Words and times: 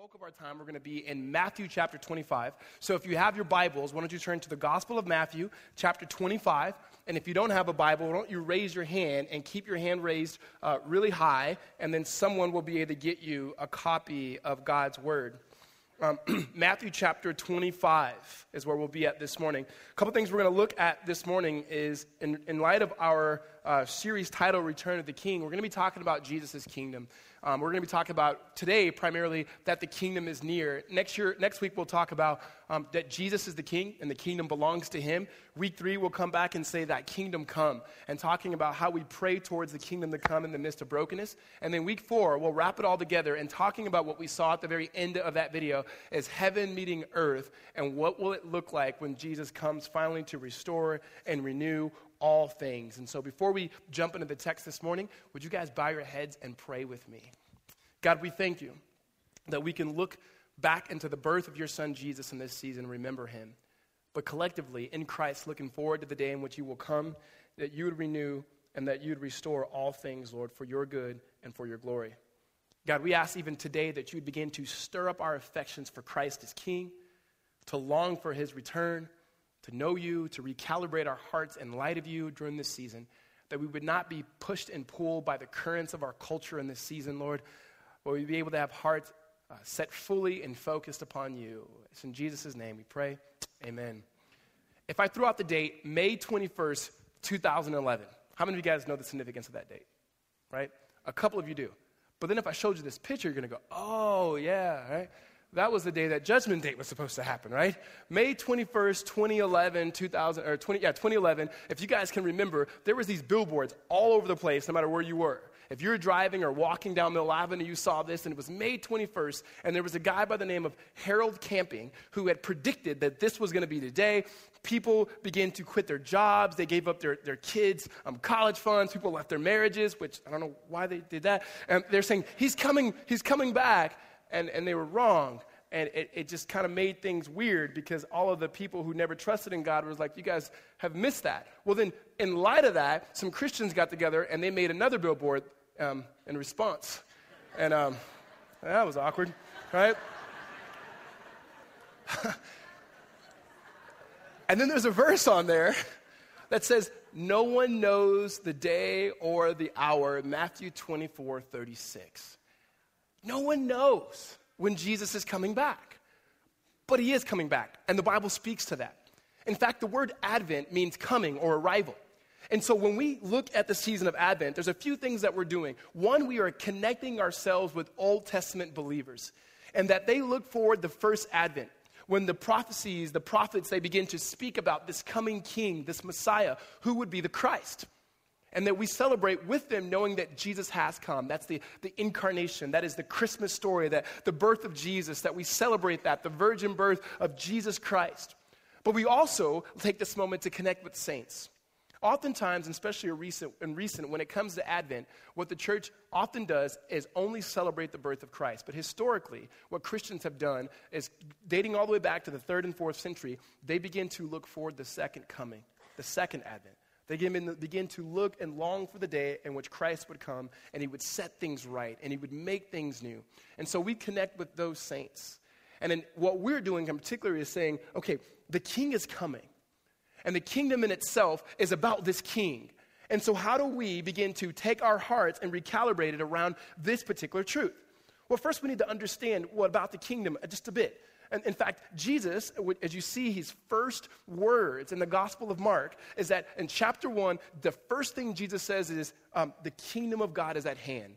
bulk 0.00 0.14
of 0.14 0.22
our 0.22 0.30
time, 0.30 0.56
we're 0.56 0.64
going 0.64 0.72
to 0.72 0.80
be 0.80 1.06
in 1.06 1.30
Matthew 1.30 1.68
chapter 1.68 1.98
25. 1.98 2.54
So 2.78 2.94
if 2.94 3.06
you 3.06 3.18
have 3.18 3.36
your 3.36 3.44
Bibles, 3.44 3.92
why 3.92 4.00
don't 4.00 4.10
you 4.10 4.18
turn 4.18 4.40
to 4.40 4.48
the 4.48 4.56
Gospel 4.56 4.98
of 4.98 5.06
Matthew 5.06 5.50
chapter 5.76 6.06
25? 6.06 6.72
And 7.06 7.18
if 7.18 7.28
you 7.28 7.34
don't 7.34 7.50
have 7.50 7.68
a 7.68 7.74
Bible, 7.74 8.06
why 8.06 8.14
don't 8.14 8.30
you 8.30 8.40
raise 8.40 8.74
your 8.74 8.84
hand 8.84 9.26
and 9.30 9.44
keep 9.44 9.66
your 9.66 9.76
hand 9.76 10.02
raised 10.02 10.38
uh, 10.62 10.78
really 10.86 11.10
high, 11.10 11.58
and 11.80 11.92
then 11.92 12.06
someone 12.06 12.50
will 12.50 12.62
be 12.62 12.78
able 12.78 12.94
to 12.94 12.98
get 12.98 13.20
you 13.20 13.54
a 13.58 13.66
copy 13.66 14.38
of 14.38 14.64
God's 14.64 14.98
Word. 14.98 15.38
Um, 16.00 16.18
Matthew 16.54 16.88
chapter 16.88 17.34
25 17.34 18.46
is 18.54 18.64
where 18.64 18.76
we'll 18.76 18.88
be 18.88 19.06
at 19.06 19.20
this 19.20 19.38
morning. 19.38 19.66
A 19.66 19.94
couple 19.96 20.14
things 20.14 20.32
we're 20.32 20.38
going 20.38 20.50
to 20.50 20.56
look 20.56 20.72
at 20.80 21.04
this 21.04 21.26
morning 21.26 21.62
is 21.68 22.06
in, 22.22 22.38
in 22.46 22.58
light 22.58 22.80
of 22.80 22.94
our 22.98 23.42
uh, 23.64 23.84
series 23.84 24.30
title, 24.30 24.60
Return 24.60 24.98
of 24.98 25.06
the 25.06 25.12
King, 25.12 25.40
we're 25.40 25.48
going 25.48 25.58
to 25.58 25.62
be 25.62 25.68
talking 25.68 26.02
about 26.02 26.24
Jesus' 26.24 26.66
kingdom. 26.66 27.08
Um, 27.42 27.60
we're 27.60 27.70
going 27.70 27.80
to 27.80 27.86
be 27.86 27.90
talking 27.90 28.12
about 28.12 28.54
today 28.54 28.90
primarily 28.90 29.46
that 29.64 29.80
the 29.80 29.86
kingdom 29.86 30.28
is 30.28 30.42
near. 30.42 30.84
Next 30.90 31.16
year, 31.16 31.36
next 31.40 31.62
week, 31.62 31.72
we'll 31.74 31.86
talk 31.86 32.12
about 32.12 32.42
um, 32.68 32.86
that 32.92 33.08
Jesus 33.08 33.48
is 33.48 33.54
the 33.54 33.62
king 33.62 33.94
and 34.02 34.10
the 34.10 34.14
kingdom 34.14 34.46
belongs 34.46 34.90
to 34.90 35.00
him. 35.00 35.26
Week 35.56 35.74
three, 35.74 35.96
we'll 35.96 36.10
come 36.10 36.30
back 36.30 36.54
and 36.54 36.66
say 36.66 36.84
that 36.84 37.06
kingdom 37.06 37.46
come 37.46 37.80
and 38.08 38.18
talking 38.18 38.52
about 38.52 38.74
how 38.74 38.90
we 38.90 39.04
pray 39.04 39.38
towards 39.38 39.72
the 39.72 39.78
kingdom 39.78 40.12
to 40.12 40.18
come 40.18 40.44
in 40.44 40.52
the 40.52 40.58
midst 40.58 40.82
of 40.82 40.90
brokenness. 40.90 41.36
And 41.62 41.72
then 41.72 41.84
week 41.84 42.02
four, 42.02 42.36
we'll 42.36 42.52
wrap 42.52 42.78
it 42.78 42.84
all 42.84 42.98
together 42.98 43.36
and 43.36 43.48
talking 43.48 43.86
about 43.86 44.04
what 44.04 44.18
we 44.18 44.26
saw 44.26 44.52
at 44.52 44.60
the 44.60 44.68
very 44.68 44.90
end 44.94 45.16
of 45.16 45.32
that 45.34 45.50
video 45.50 45.86
is 46.10 46.26
heaven 46.26 46.74
meeting 46.74 47.04
earth 47.14 47.50
and 47.74 47.96
what 47.96 48.20
will 48.20 48.34
it 48.34 48.44
look 48.44 48.74
like 48.74 49.00
when 49.00 49.16
Jesus 49.16 49.50
comes 49.50 49.86
finally 49.86 50.22
to 50.24 50.36
restore 50.36 51.00
and 51.24 51.42
renew 51.42 51.90
all 52.20 52.48
things. 52.48 52.98
And 52.98 53.08
so 53.08 53.20
before 53.20 53.52
we 53.52 53.70
jump 53.90 54.14
into 54.14 54.26
the 54.26 54.36
text 54.36 54.64
this 54.64 54.82
morning, 54.82 55.08
would 55.32 55.42
you 55.42 55.50
guys 55.50 55.70
bow 55.70 55.88
your 55.88 56.04
heads 56.04 56.38
and 56.42 56.56
pray 56.56 56.84
with 56.84 57.08
me? 57.08 57.32
God, 58.02 58.22
we 58.22 58.30
thank 58.30 58.60
you 58.60 58.74
that 59.48 59.62
we 59.62 59.72
can 59.72 59.96
look 59.96 60.16
back 60.58 60.90
into 60.90 61.08
the 61.08 61.16
birth 61.16 61.48
of 61.48 61.56
your 61.56 61.66
son 61.66 61.94
Jesus 61.94 62.32
in 62.32 62.38
this 62.38 62.52
season 62.52 62.84
and 62.84 62.90
remember 62.90 63.26
him. 63.26 63.54
But 64.12 64.24
collectively, 64.24 64.88
in 64.92 65.04
Christ, 65.04 65.46
looking 65.46 65.70
forward 65.70 66.00
to 66.02 66.06
the 66.06 66.14
day 66.14 66.30
in 66.30 66.42
which 66.42 66.58
you 66.58 66.64
will 66.64 66.76
come, 66.76 67.16
that 67.58 67.72
you 67.72 67.84
would 67.84 67.98
renew 67.98 68.42
and 68.74 68.86
that 68.88 69.02
you 69.02 69.10
would 69.10 69.20
restore 69.20 69.66
all 69.66 69.92
things, 69.92 70.32
Lord, 70.32 70.52
for 70.52 70.64
your 70.64 70.86
good 70.86 71.20
and 71.42 71.54
for 71.54 71.66
your 71.66 71.78
glory. 71.78 72.14
God, 72.86 73.02
we 73.02 73.14
ask 73.14 73.36
even 73.36 73.56
today 73.56 73.90
that 73.90 74.12
you 74.12 74.16
would 74.16 74.24
begin 74.24 74.50
to 74.52 74.64
stir 74.64 75.08
up 75.08 75.20
our 75.20 75.34
affections 75.34 75.90
for 75.90 76.02
Christ 76.02 76.42
as 76.42 76.52
King, 76.54 76.90
to 77.66 77.76
long 77.76 78.16
for 78.16 78.32
his 78.32 78.54
return, 78.54 79.08
to 79.62 79.76
know 79.76 79.96
you, 79.96 80.28
to 80.28 80.42
recalibrate 80.42 81.06
our 81.06 81.18
hearts 81.30 81.56
in 81.56 81.72
light 81.72 81.98
of 81.98 82.06
you 82.06 82.30
during 82.30 82.56
this 82.56 82.68
season, 82.68 83.06
that 83.48 83.60
we 83.60 83.66
would 83.66 83.82
not 83.82 84.08
be 84.08 84.24
pushed 84.38 84.70
and 84.70 84.86
pulled 84.86 85.24
by 85.24 85.36
the 85.36 85.46
currents 85.46 85.94
of 85.94 86.02
our 86.02 86.14
culture 86.14 86.58
in 86.58 86.66
this 86.66 86.80
season, 86.80 87.18
Lord, 87.18 87.42
but 88.04 88.12
we'd 88.12 88.26
be 88.26 88.36
able 88.36 88.52
to 88.52 88.58
have 88.58 88.70
hearts 88.70 89.12
uh, 89.50 89.54
set 89.62 89.92
fully 89.92 90.42
and 90.42 90.56
focused 90.56 91.02
upon 91.02 91.36
you. 91.36 91.66
It's 91.90 92.04
in 92.04 92.12
Jesus' 92.12 92.54
name 92.54 92.76
we 92.76 92.84
pray. 92.84 93.18
Amen. 93.64 94.02
If 94.88 95.00
I 95.00 95.08
throw 95.08 95.26
out 95.26 95.36
the 95.36 95.44
date, 95.44 95.84
May 95.84 96.16
21st, 96.16 96.90
2011, 97.22 98.06
how 98.34 98.44
many 98.44 98.58
of 98.58 98.64
you 98.64 98.70
guys 98.70 98.88
know 98.88 98.96
the 98.96 99.04
significance 99.04 99.48
of 99.48 99.54
that 99.54 99.68
date? 99.68 99.86
Right? 100.50 100.70
A 101.06 101.12
couple 101.12 101.38
of 101.38 101.48
you 101.48 101.54
do. 101.54 101.70
But 102.20 102.28
then 102.28 102.38
if 102.38 102.46
I 102.46 102.52
showed 102.52 102.76
you 102.76 102.82
this 102.82 102.98
picture, 102.98 103.28
you're 103.28 103.34
going 103.34 103.48
to 103.48 103.48
go, 103.48 103.60
oh, 103.70 104.36
yeah, 104.36 104.92
right? 104.92 105.10
That 105.52 105.72
was 105.72 105.82
the 105.82 105.90
day 105.90 106.06
that 106.08 106.24
judgment 106.24 106.62
date 106.62 106.78
was 106.78 106.86
supposed 106.86 107.16
to 107.16 107.22
happen, 107.22 107.50
right? 107.50 107.74
May 108.08 108.34
21st, 108.34 109.04
2011, 109.04 109.92
2000, 109.92 110.44
or 110.44 110.56
20, 110.56 110.80
yeah, 110.80 110.92
2011. 110.92 111.50
If 111.68 111.80
you 111.80 111.88
guys 111.88 112.10
can 112.10 112.22
remember, 112.22 112.68
there 112.84 112.94
was 112.94 113.06
these 113.08 113.22
billboards 113.22 113.74
all 113.88 114.12
over 114.12 114.28
the 114.28 114.36
place, 114.36 114.68
no 114.68 114.74
matter 114.74 114.88
where 114.88 115.02
you 115.02 115.16
were. 115.16 115.42
If 115.70 115.80
you're 115.82 115.98
driving 115.98 116.42
or 116.42 116.50
walking 116.50 116.94
down 116.94 117.12
Mill 117.12 117.32
Avenue, 117.32 117.64
you 117.64 117.76
saw 117.76 118.02
this, 118.02 118.26
and 118.26 118.32
it 118.32 118.36
was 118.36 118.50
May 118.50 118.76
21st, 118.76 119.44
and 119.64 119.74
there 119.74 119.84
was 119.84 119.94
a 119.94 120.00
guy 120.00 120.24
by 120.24 120.36
the 120.36 120.44
name 120.44 120.66
of 120.66 120.76
Harold 120.94 121.40
Camping 121.40 121.92
who 122.10 122.26
had 122.26 122.42
predicted 122.42 123.00
that 123.00 123.20
this 123.20 123.38
was 123.38 123.52
going 123.52 123.62
to 123.62 123.68
be 123.68 123.78
the 123.78 123.90
day. 123.90 124.24
People 124.64 125.08
began 125.22 125.52
to 125.52 125.62
quit 125.62 125.86
their 125.86 125.98
jobs. 125.98 126.56
They 126.56 126.66
gave 126.66 126.88
up 126.88 127.00
their, 127.00 127.18
their 127.24 127.36
kids' 127.36 127.88
um, 128.04 128.16
college 128.16 128.58
funds. 128.58 128.92
People 128.92 129.12
left 129.12 129.28
their 129.28 129.38
marriages, 129.38 129.98
which 129.98 130.20
I 130.26 130.30
don't 130.30 130.40
know 130.40 130.54
why 130.68 130.88
they 130.88 131.02
did 131.08 131.22
that. 131.22 131.44
And 131.68 131.84
they're 131.90 132.02
saying, 132.02 132.24
he's 132.36 132.56
coming, 132.56 132.92
he's 133.06 133.22
coming 133.22 133.52
back 133.52 133.96
and, 134.30 134.48
and 134.50 134.66
they 134.66 134.74
were 134.74 134.84
wrong. 134.84 135.40
And 135.72 135.88
it, 135.94 136.10
it 136.12 136.28
just 136.28 136.48
kind 136.48 136.64
of 136.66 136.72
made 136.72 137.00
things 137.00 137.28
weird 137.28 137.74
because 137.74 138.04
all 138.04 138.30
of 138.30 138.40
the 138.40 138.48
people 138.48 138.82
who 138.82 138.92
never 138.92 139.14
trusted 139.14 139.52
in 139.52 139.62
God 139.62 139.84
was 139.84 140.00
like, 140.00 140.16
you 140.16 140.22
guys 140.22 140.50
have 140.78 140.96
missed 140.96 141.22
that. 141.22 141.46
Well, 141.64 141.76
then, 141.76 141.92
in 142.18 142.34
light 142.36 142.64
of 142.64 142.74
that, 142.74 143.16
some 143.16 143.30
Christians 143.30 143.72
got 143.72 143.88
together 143.88 144.24
and 144.24 144.42
they 144.42 144.50
made 144.50 144.72
another 144.72 144.98
billboard 144.98 145.44
um, 145.78 146.04
in 146.26 146.36
response. 146.36 147.02
And 147.56 147.72
um, 147.72 147.96
that 148.62 148.84
was 148.84 148.96
awkward, 148.96 149.32
right? 149.72 149.94
and 154.48 154.60
then 154.60 154.68
there's 154.68 154.84
a 154.86 154.90
verse 154.90 155.28
on 155.28 155.46
there 155.46 155.76
that 156.48 156.64
says, 156.64 156.90
No 157.12 157.44
one 157.44 157.80
knows 157.80 158.40
the 158.40 158.52
day 158.52 159.10
or 159.20 159.54
the 159.54 159.70
hour, 159.76 160.20
Matthew 160.22 160.70
24, 160.70 161.40
36. 161.40 162.38
No 163.22 163.40
one 163.40 163.66
knows 163.66 164.36
when 164.56 164.76
Jesus 164.76 165.14
is 165.14 165.24
coming 165.24 165.54
back. 165.54 165.98
But 166.86 167.00
he 167.00 167.12
is 167.12 167.22
coming 167.22 167.48
back, 167.48 167.78
and 167.86 167.96
the 167.96 168.02
Bible 168.02 168.28
speaks 168.28 168.64
to 168.66 168.76
that. 168.76 168.96
In 169.46 169.54
fact, 169.54 169.80
the 169.80 169.86
word 169.86 170.12
Advent 170.22 170.72
means 170.72 170.96
coming 170.96 171.38
or 171.38 171.54
arrival. 171.54 171.94
And 172.50 172.62
so 172.62 172.74
when 172.74 172.96
we 172.96 173.18
look 173.22 173.48
at 173.54 173.68
the 173.68 173.74
season 173.74 174.08
of 174.08 174.16
Advent, 174.16 174.56
there's 174.56 174.68
a 174.68 174.74
few 174.74 174.96
things 174.96 175.22
that 175.22 175.36
we're 175.36 175.44
doing. 175.44 175.76
One, 175.92 176.26
we 176.26 176.40
are 176.40 176.50
connecting 176.50 177.20
ourselves 177.20 177.74
with 177.74 177.90
Old 177.96 178.26
Testament 178.26 178.74
believers, 178.74 179.30
and 179.72 179.88
that 179.88 180.08
they 180.08 180.20
look 180.20 180.50
forward 180.50 180.82
the 180.82 180.88
first 180.88 181.28
Advent 181.32 181.70
when 182.08 182.26
the 182.26 182.34
prophecies, 182.34 183.12
the 183.12 183.20
prophets, 183.20 183.70
they 183.70 183.78
begin 183.78 184.06
to 184.08 184.18
speak 184.18 184.58
about 184.58 184.88
this 184.88 185.00
coming 185.00 185.42
king, 185.42 185.84
this 185.84 186.02
Messiah, 186.02 186.56
who 186.80 186.94
would 186.94 187.08
be 187.08 187.20
the 187.20 187.28
Christ 187.28 187.86
and 188.52 188.66
that 188.66 188.76
we 188.76 188.86
celebrate 188.86 189.46
with 189.46 189.68
them 189.68 189.90
knowing 189.90 190.16
that 190.16 190.36
Jesus 190.36 190.70
has 190.70 190.98
come. 190.98 191.28
That's 191.28 191.46
the, 191.46 191.60
the 191.82 191.92
incarnation. 191.96 192.72
That 192.72 192.84
is 192.84 192.94
the 192.94 193.02
Christmas 193.02 193.52
story, 193.52 193.88
that 193.88 194.06
the 194.24 194.32
birth 194.32 194.64
of 194.64 194.74
Jesus, 194.74 195.20
that 195.22 195.34
we 195.34 195.44
celebrate 195.44 196.04
that, 196.04 196.22
the 196.22 196.28
virgin 196.30 196.74
birth 196.74 197.00
of 197.20 197.36
Jesus 197.36 197.78
Christ. 197.78 198.34
But 198.82 198.94
we 198.94 199.04
also 199.04 199.64
take 199.78 199.98
this 199.98 200.16
moment 200.16 200.42
to 200.42 200.50
connect 200.50 200.84
with 200.84 200.96
saints. 200.96 201.50
Oftentimes, 202.02 202.66
and 202.66 202.72
especially 202.72 203.10
recent, 203.10 203.52
in 203.60 203.74
recent, 203.74 204.08
when 204.08 204.22
it 204.22 204.30
comes 204.30 204.54
to 204.54 204.66
Advent, 204.66 205.06
what 205.34 205.50
the 205.50 205.56
church 205.56 205.90
often 206.14 206.46
does 206.46 206.78
is 206.88 207.06
only 207.14 207.42
celebrate 207.42 207.92
the 207.92 207.98
birth 207.98 208.22
of 208.22 208.30
Christ. 208.30 208.64
But 208.64 208.74
historically, 208.74 209.50
what 209.68 209.82
Christians 209.82 210.22
have 210.22 210.38
done 210.38 210.70
is 210.92 211.10
dating 211.46 211.76
all 211.76 211.84
the 211.84 211.92
way 211.92 211.98
back 211.98 212.24
to 212.24 212.30
the 212.30 212.38
third 212.38 212.64
and 212.64 212.74
fourth 212.74 212.98
century, 212.98 213.38
they 213.66 213.76
begin 213.76 214.08
to 214.10 214.26
look 214.26 214.46
forward 214.46 214.78
the 214.78 214.84
second 214.84 215.28
coming, 215.28 215.62
the 215.98 216.02
second 216.02 216.42
Advent. 216.44 216.76
They 217.10 217.16
begin 217.16 217.88
to 217.88 218.04
look 218.04 218.40
and 218.40 218.56
long 218.56 218.86
for 218.86 218.98
the 218.98 219.06
day 219.08 219.38
in 219.44 219.52
which 219.52 219.68
Christ 219.68 220.08
would 220.08 220.20
come 220.20 220.48
and 220.72 220.80
he 220.80 220.86
would 220.86 221.02
set 221.02 221.40
things 221.40 221.66
right 221.66 221.98
and 222.04 222.12
he 222.12 222.16
would 222.16 222.30
make 222.30 222.70
things 222.70 223.02
new. 223.02 223.24
And 223.58 223.66
so 223.66 223.80
we 223.80 223.96
connect 223.96 224.38
with 224.38 224.54
those 224.54 224.78
saints. 224.78 225.40
And 225.80 225.90
then 225.90 226.04
what 226.14 226.38
we're 226.38 226.60
doing 226.60 226.86
in 226.86 226.96
particular 226.96 227.36
is 227.36 227.48
saying, 227.48 227.80
okay, 227.96 228.18
the 228.48 228.60
king 228.60 228.92
is 228.92 229.06
coming. 229.06 229.42
And 230.24 230.36
the 230.36 230.40
kingdom 230.40 230.84
in 230.84 230.92
itself 230.92 231.42
is 231.58 231.72
about 231.72 232.04
this 232.04 232.20
king. 232.20 232.70
And 233.08 233.20
so, 233.20 233.34
how 233.34 233.58
do 233.58 233.64
we 233.64 234.02
begin 234.02 234.32
to 234.34 234.52
take 234.52 234.80
our 234.80 234.98
hearts 234.98 235.40
and 235.42 235.52
recalibrate 235.52 236.12
it 236.12 236.20
around 236.20 236.54
this 236.80 237.02
particular 237.02 237.42
truth? 237.42 237.72
Well, 238.28 238.36
first, 238.36 238.62
we 238.62 238.68
need 238.68 238.78
to 238.78 238.88
understand 238.88 239.46
what 239.50 239.66
about 239.66 239.90
the 239.90 239.98
kingdom 239.98 240.38
just 240.48 240.68
a 240.68 240.72
bit. 240.72 241.00
And 241.32 241.44
in 241.44 241.54
fact, 241.54 241.82
Jesus, 241.96 242.52
as 242.82 242.92
you 242.92 243.00
see 243.00 243.30
his 243.30 243.54
first 243.68 244.08
words 244.26 244.90
in 244.90 244.98
the 244.98 245.06
Gospel 245.06 245.50
of 245.50 245.60
Mark, 245.60 245.96
is 246.16 246.28
that 246.28 246.48
in 246.58 246.66
chapter 246.66 247.08
one, 247.08 247.38
the 247.62 247.70
first 247.70 248.14
thing 248.14 248.34
Jesus 248.34 248.62
says 248.62 248.90
is, 248.90 249.12
um, 249.34 249.52
The 249.62 249.70
kingdom 249.70 250.20
of 250.22 250.34
God 250.34 250.56
is 250.56 250.66
at 250.66 250.76
hand, 250.76 251.14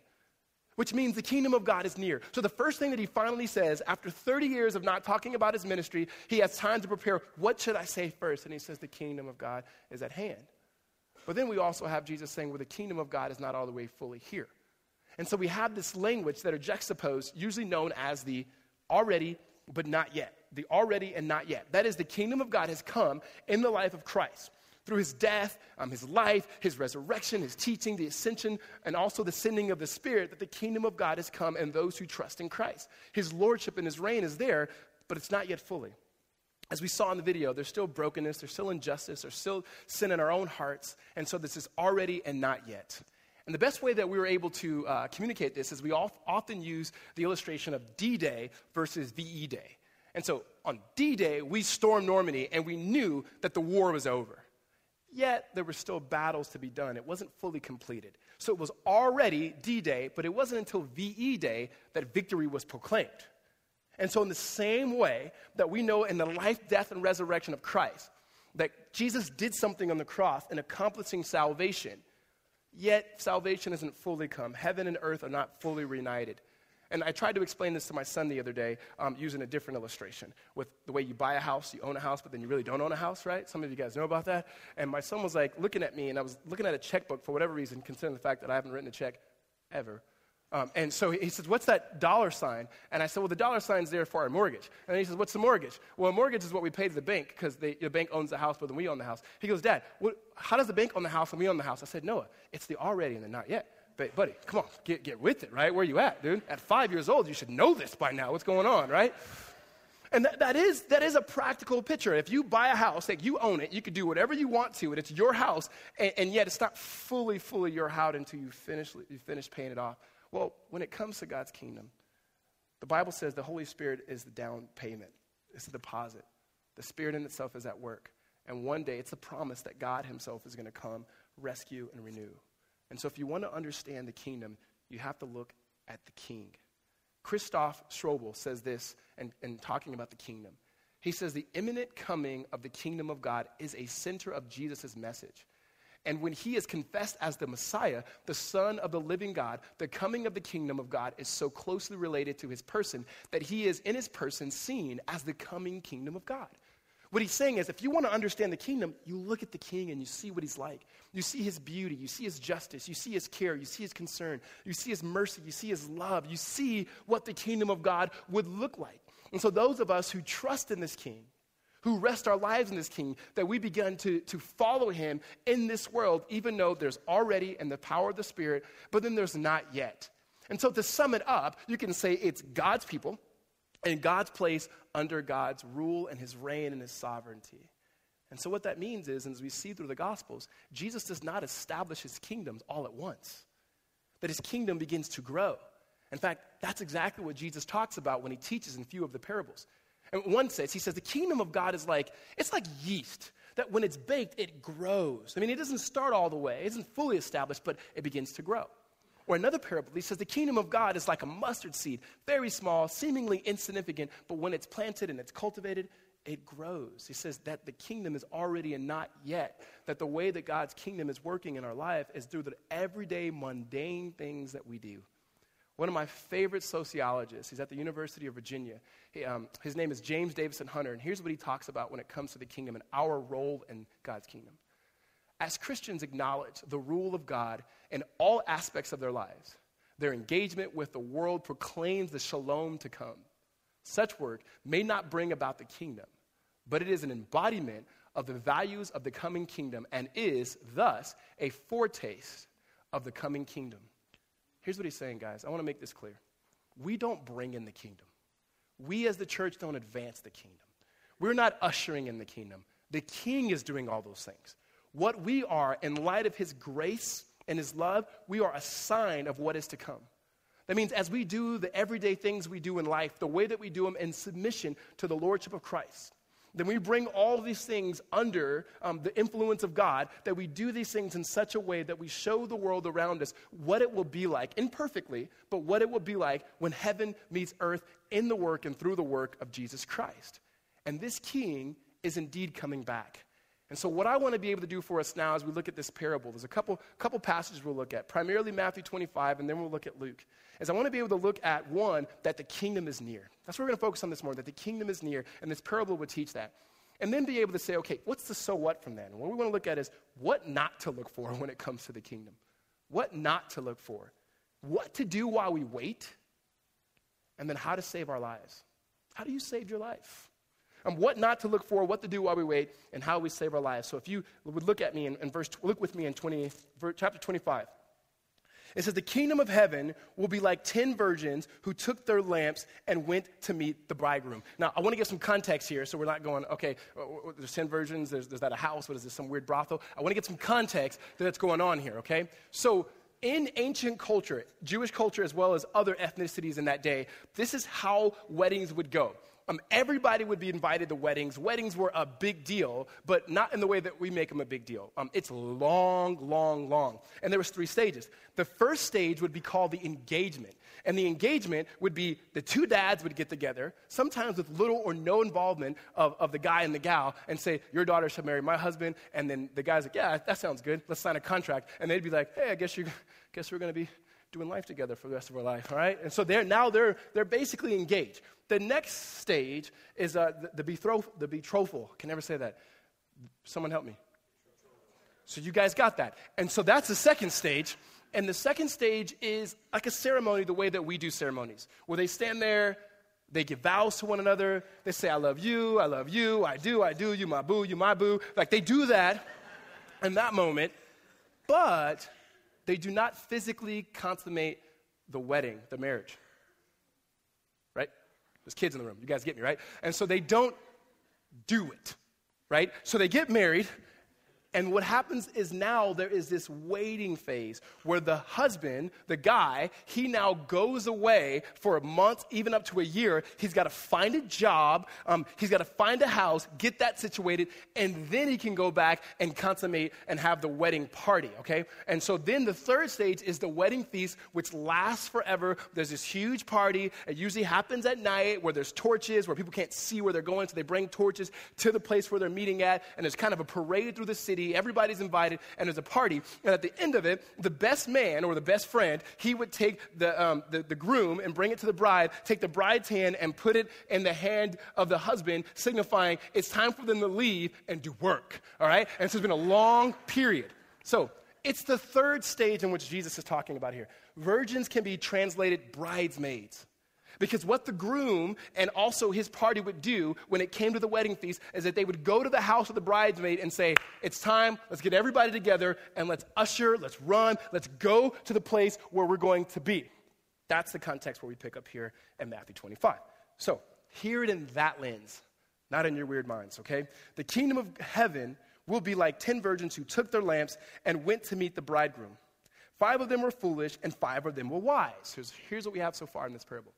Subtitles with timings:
[0.76, 2.22] which means the kingdom of God is near.
[2.32, 5.54] So the first thing that he finally says, after 30 years of not talking about
[5.54, 8.46] his ministry, he has time to prepare, What should I say first?
[8.46, 10.44] And he says, The kingdom of God is at hand.
[11.26, 13.66] But then we also have Jesus saying, Well, the kingdom of God is not all
[13.66, 14.50] the way fully here.
[15.18, 18.46] And so we have this language that are juxtaposed, usually known as the
[18.90, 19.38] already
[19.72, 20.38] but not yet.
[20.54, 21.68] The already and not yet.
[21.72, 24.52] That is, the kingdom of God has come in the life of Christ
[24.86, 29.32] through his death, um, his life, his resurrection, his teaching, the ascension, and also the
[29.32, 32.42] sending of the Spirit, that the kingdom of God has come and those who trust
[32.42, 32.90] in Christ.
[33.14, 34.70] His lordship and his reign is there,
[35.08, 35.94] but it's not yet fully.
[36.70, 40.12] As we saw in the video, there's still brokenness, there's still injustice, there's still sin
[40.12, 43.00] in our own hearts, and so this is already and not yet.
[43.46, 46.62] And the best way that we were able to uh, communicate this is we often
[46.62, 49.78] use the illustration of D Day versus VE Day.
[50.16, 54.08] And so on D Day, we stormed Normandy and we knew that the war was
[54.08, 54.40] over.
[55.12, 58.18] Yet there were still battles to be done, it wasn't fully completed.
[58.38, 62.66] So it was already D Day, but it wasn't until VE Day that victory was
[62.66, 63.10] proclaimed.
[64.00, 67.54] And so, in the same way that we know in the life, death, and resurrection
[67.54, 68.10] of Christ,
[68.56, 72.00] that Jesus did something on the cross in accomplishing salvation,
[72.78, 74.54] yet salvation isn't fully come.
[74.54, 76.42] Heaven and earth are not fully reunited.
[76.92, 79.48] And I tried to explain this to my son the other day um, using a
[79.48, 82.40] different illustration with the way you buy a house, you own a house, but then
[82.40, 83.50] you really don't own a house, right?
[83.50, 84.48] Some of you guys know about that.
[84.78, 87.24] And my son was like looking at me, and I was looking at a checkbook
[87.24, 89.20] for whatever reason, considering the fact that I haven't written a check
[89.72, 90.04] ever.
[90.54, 92.68] Um, and so he says, What's that dollar sign?
[92.92, 94.70] And I said, Well, the dollar sign's there for our mortgage.
[94.88, 95.80] And he says, What's the mortgage?
[95.98, 98.38] Well, a mortgage is what we pay to the bank because the bank owns the
[98.38, 99.24] house, but then we own the house.
[99.40, 101.64] He goes, Dad, what, how does the bank own the house and we own the
[101.64, 101.82] house?
[101.82, 103.68] I said, Noah, it's the already and the not yet
[103.98, 105.74] But, buddy, come on, get, get with it, right?
[105.74, 106.44] Where are you at, dude?
[106.48, 108.32] At five years old, you should know this by now.
[108.32, 109.14] What's going on, right?
[110.12, 112.14] And that, that, is, that is a practical picture.
[112.14, 114.76] If you buy a house, like you own it, you can do whatever you want
[114.76, 118.40] to, and it's your house, and, and yet it's not fully, fully your house until
[118.40, 119.98] you finish, you finish paying it off.
[120.34, 121.92] Well, when it comes to God's kingdom,
[122.80, 125.12] the Bible says the Holy Spirit is the down payment,
[125.54, 126.26] it's the deposit.
[126.76, 128.10] The Spirit in itself is at work.
[128.48, 131.06] And one day, it's the promise that God Himself is going to come,
[131.40, 132.32] rescue, and renew.
[132.90, 134.58] And so, if you want to understand the kingdom,
[134.90, 135.54] you have to look
[135.88, 136.48] at the king.
[137.22, 140.54] Christoph Strobel says this in, in talking about the kingdom.
[141.00, 144.98] He says, The imminent coming of the kingdom of God is a center of Jesus'
[144.98, 145.46] message.
[146.06, 149.88] And when he is confessed as the Messiah, the Son of the living God, the
[149.88, 153.68] coming of the kingdom of God is so closely related to his person that he
[153.68, 156.50] is in his person seen as the coming kingdom of God.
[157.14, 159.58] What he's saying is, if you want to understand the kingdom, you look at the
[159.60, 160.88] king and you see what he's like.
[161.14, 163.94] You see his beauty, you see his justice, you see his care, you see his
[163.94, 167.84] concern, you see his mercy, you see his love, you see what the kingdom of
[167.84, 169.00] God would look like.
[169.32, 171.24] And so, those of us who trust in this king,
[171.84, 175.68] who rest our lives in this king, that we begin to, to follow him in
[175.68, 179.36] this world, even though there's already in the power of the Spirit, but then there's
[179.36, 180.10] not yet.
[180.50, 183.20] And so, to sum it up, you can say it's God's people
[183.86, 187.70] and God's place under God's rule and his reign and his sovereignty.
[188.32, 191.44] And so, what that means is, as we see through the Gospels, Jesus does not
[191.44, 193.44] establish his kingdoms all at once,
[194.22, 195.58] that his kingdom begins to grow.
[196.12, 199.20] In fact, that's exactly what Jesus talks about when he teaches in few of the
[199.20, 199.68] parables.
[200.14, 203.72] And one says, he says, the kingdom of God is like, it's like yeast, that
[203.72, 205.34] when it's baked, it grows.
[205.36, 208.32] I mean, it doesn't start all the way, it isn't fully established, but it begins
[208.34, 208.66] to grow.
[209.26, 212.50] Or another parable, he says the kingdom of God is like a mustard seed, very
[212.50, 215.90] small, seemingly insignificant, but when it's planted and it's cultivated,
[216.26, 217.06] it grows.
[217.08, 219.62] He says that the kingdom is already and not yet.
[219.88, 223.30] That the way that God's kingdom is working in our life is through the everyday
[223.30, 225.02] mundane things that we do.
[225.78, 228.80] One of my favorite sociologists, he's at the University of Virginia.
[229.12, 232.00] He, um, his name is James Davison Hunter, and here's what he talks about when
[232.00, 234.54] it comes to the kingdom and our role in God's kingdom
[235.44, 239.58] as Christians acknowledge the rule of God in all aspects of their lives,
[240.00, 243.18] their engagement with the world proclaims the shalom to come.
[243.84, 246.06] Such work may not bring about the kingdom,
[246.70, 247.86] but it is an embodiment
[248.16, 252.48] of the values of the coming kingdom and is, thus, a foretaste
[252.94, 253.80] of the coming kingdom.
[254.64, 255.46] Here's what he's saying, guys.
[255.46, 256.20] I want to make this clear.
[256.82, 258.08] We don't bring in the kingdom.
[258.80, 260.60] We as the church don't advance the kingdom.
[261.20, 262.64] We're not ushering in the kingdom.
[262.92, 264.56] The king is doing all those things.
[264.94, 269.28] What we are, in light of His grace and His love, we are a sign
[269.28, 270.02] of what is to come.
[270.68, 273.60] That means as we do the everyday things we do in life, the way that
[273.60, 276.14] we do them in submission to the Lordship of Christ,
[276.56, 280.72] then we bring all these things under um, the influence of God, that we do
[280.72, 283.34] these things in such a way that we show the world around us
[283.64, 287.54] what it will be like, imperfectly, but what it will be like when heaven meets
[287.60, 290.40] earth in the work and through the work of Jesus Christ.
[290.86, 293.26] And this king is indeed coming back.
[293.70, 295.52] And so, what I want to be able to do for us now as we
[295.52, 299.40] look at this parable, there's a couple, couple passages we'll look at, primarily Matthew 25,
[299.40, 300.26] and then we'll look at Luke.
[300.60, 303.30] Is I want to be able to look at one, that the kingdom is near.
[303.46, 305.50] That's what we're going to focus on this morning, that the kingdom is near, and
[305.50, 306.54] this parable would teach that.
[307.00, 309.10] And then be able to say, okay, what's the so what from that?
[309.10, 309.90] And what we want to look at is
[310.20, 312.34] what not to look for when it comes to the kingdom.
[312.90, 314.14] What not to look for.
[314.62, 316.08] What to do while we wait.
[317.40, 318.64] And then how to save our lives.
[319.16, 320.30] How do you save your life?
[320.86, 323.30] And what not to look for, what to do while we wait, and how we
[323.30, 323.88] save our lives.
[323.88, 326.52] So if you would look at me in, in verse, look with me in 20,
[326.96, 327.68] chapter 25.
[328.76, 332.66] It says, The kingdom of heaven will be like 10 virgins who took their lamps
[332.88, 334.44] and went to meet the bridegroom.
[334.58, 337.30] Now, I want to give some context here so we're not going, okay, uh, uh,
[337.30, 339.82] uh, there's 10 virgins, there's, there's that a house, what is this, some weird brothel?
[339.98, 342.28] I want to get some context that's going on here, okay?
[342.52, 342.88] So,
[343.22, 347.66] in ancient culture, Jewish culture as well as other ethnicities in that day, this is
[347.66, 349.14] how weddings would go.
[349.48, 351.38] Um, everybody would be invited to weddings.
[351.38, 354.46] Weddings were a big deal, but not in the way that we make them a
[354.46, 354.92] big deal.
[354.98, 357.00] Um, it's long, long, long.
[357.22, 358.10] And there was three stages.
[358.36, 360.56] The first stage would be called the engagement.
[360.86, 364.94] And the engagement would be the two dads would get together, sometimes with little or
[364.94, 368.42] no involvement of, of the guy and the gal, and say, Your daughter shall marry
[368.42, 368.96] my husband.
[369.14, 370.82] And then the guy's like, Yeah, that sounds good.
[370.88, 371.70] Let's sign a contract.
[371.80, 372.86] And they'd be like, Hey, I guess, you
[373.34, 373.88] guess we're going to be
[374.34, 375.98] doing life together for the rest of our life, all right?
[376.02, 378.22] And so they're now they're they're basically engaged.
[378.50, 381.92] The next stage is uh, the, the, betroth- the betrothal.
[381.94, 382.58] I can never say that.
[383.46, 383.98] Someone help me.
[385.26, 386.18] So you guys got that.
[386.38, 387.78] And so that's the second stage.
[388.14, 391.98] And the second stage is like a ceremony, the way that we do ceremonies, where
[391.98, 392.78] they stand there,
[393.32, 396.58] they give vows to one another, they say, I love you, I love you, I
[396.58, 398.20] do, I do, you my boo, you my boo.
[398.38, 399.26] Like they do that
[400.04, 400.72] in that moment,
[401.48, 402.08] but
[402.68, 404.60] they do not physically consummate
[405.10, 406.18] the wedding, the marriage.
[408.46, 408.98] There's kids in the room.
[409.00, 409.60] You guys get me, right?
[409.82, 410.56] And so they don't
[411.48, 411.96] do it,
[412.50, 412.72] right?
[412.84, 413.68] So they get married,
[414.54, 419.72] and what happens is now there is this waiting phase where the husband, the guy,
[419.86, 423.24] he now goes away for a month, even up to a year.
[423.38, 427.00] He's got to find a job, um, he's got to find a house, get that
[427.00, 431.66] situated, and then he can go back and consummate and have the wedding party, okay?
[431.88, 435.58] And so then the third stage is the wedding feast, which lasts forever.
[435.74, 436.92] There's this huge party.
[437.08, 440.48] It usually happens at night where there's torches, where people can't see where they're going,
[440.48, 443.40] so they bring torches to the place where they're meeting at, and there's kind of
[443.40, 446.22] a parade through the city everybody's invited, and there's a party.
[446.44, 449.52] And at the end of it, the best man or the best friend, he would
[449.52, 452.90] take the, um, the, the groom and bring it to the bride, take the bride's
[452.90, 457.00] hand and put it in the hand of the husband, signifying it's time for them
[457.00, 458.42] to leave and do work.
[458.60, 458.88] All right?
[459.00, 460.52] And so it's been a long period.
[460.84, 461.12] So
[461.44, 463.88] it's the third stage in which Jesus is talking about here.
[464.18, 466.66] Virgins can be translated bridesmaids.
[467.24, 470.90] Because what the groom and also his party would do when it came to the
[470.90, 473.76] wedding feast is that they would go to the house of the bridesmaid and say,
[474.02, 478.42] It's time, let's get everybody together and let's usher, let's run, let's go to the
[478.42, 479.86] place where we're going to be.
[480.50, 482.98] That's the context where we pick up here in Matthew 25.
[483.38, 485.22] So, hear it in that lens,
[485.72, 486.90] not in your weird minds, okay?
[487.16, 488.36] The kingdom of heaven
[488.68, 492.18] will be like 10 virgins who took their lamps and went to meet the bridegroom.
[492.80, 495.14] Five of them were foolish, and five of them were wise.
[495.16, 496.74] Here's, here's what we have so far in this parable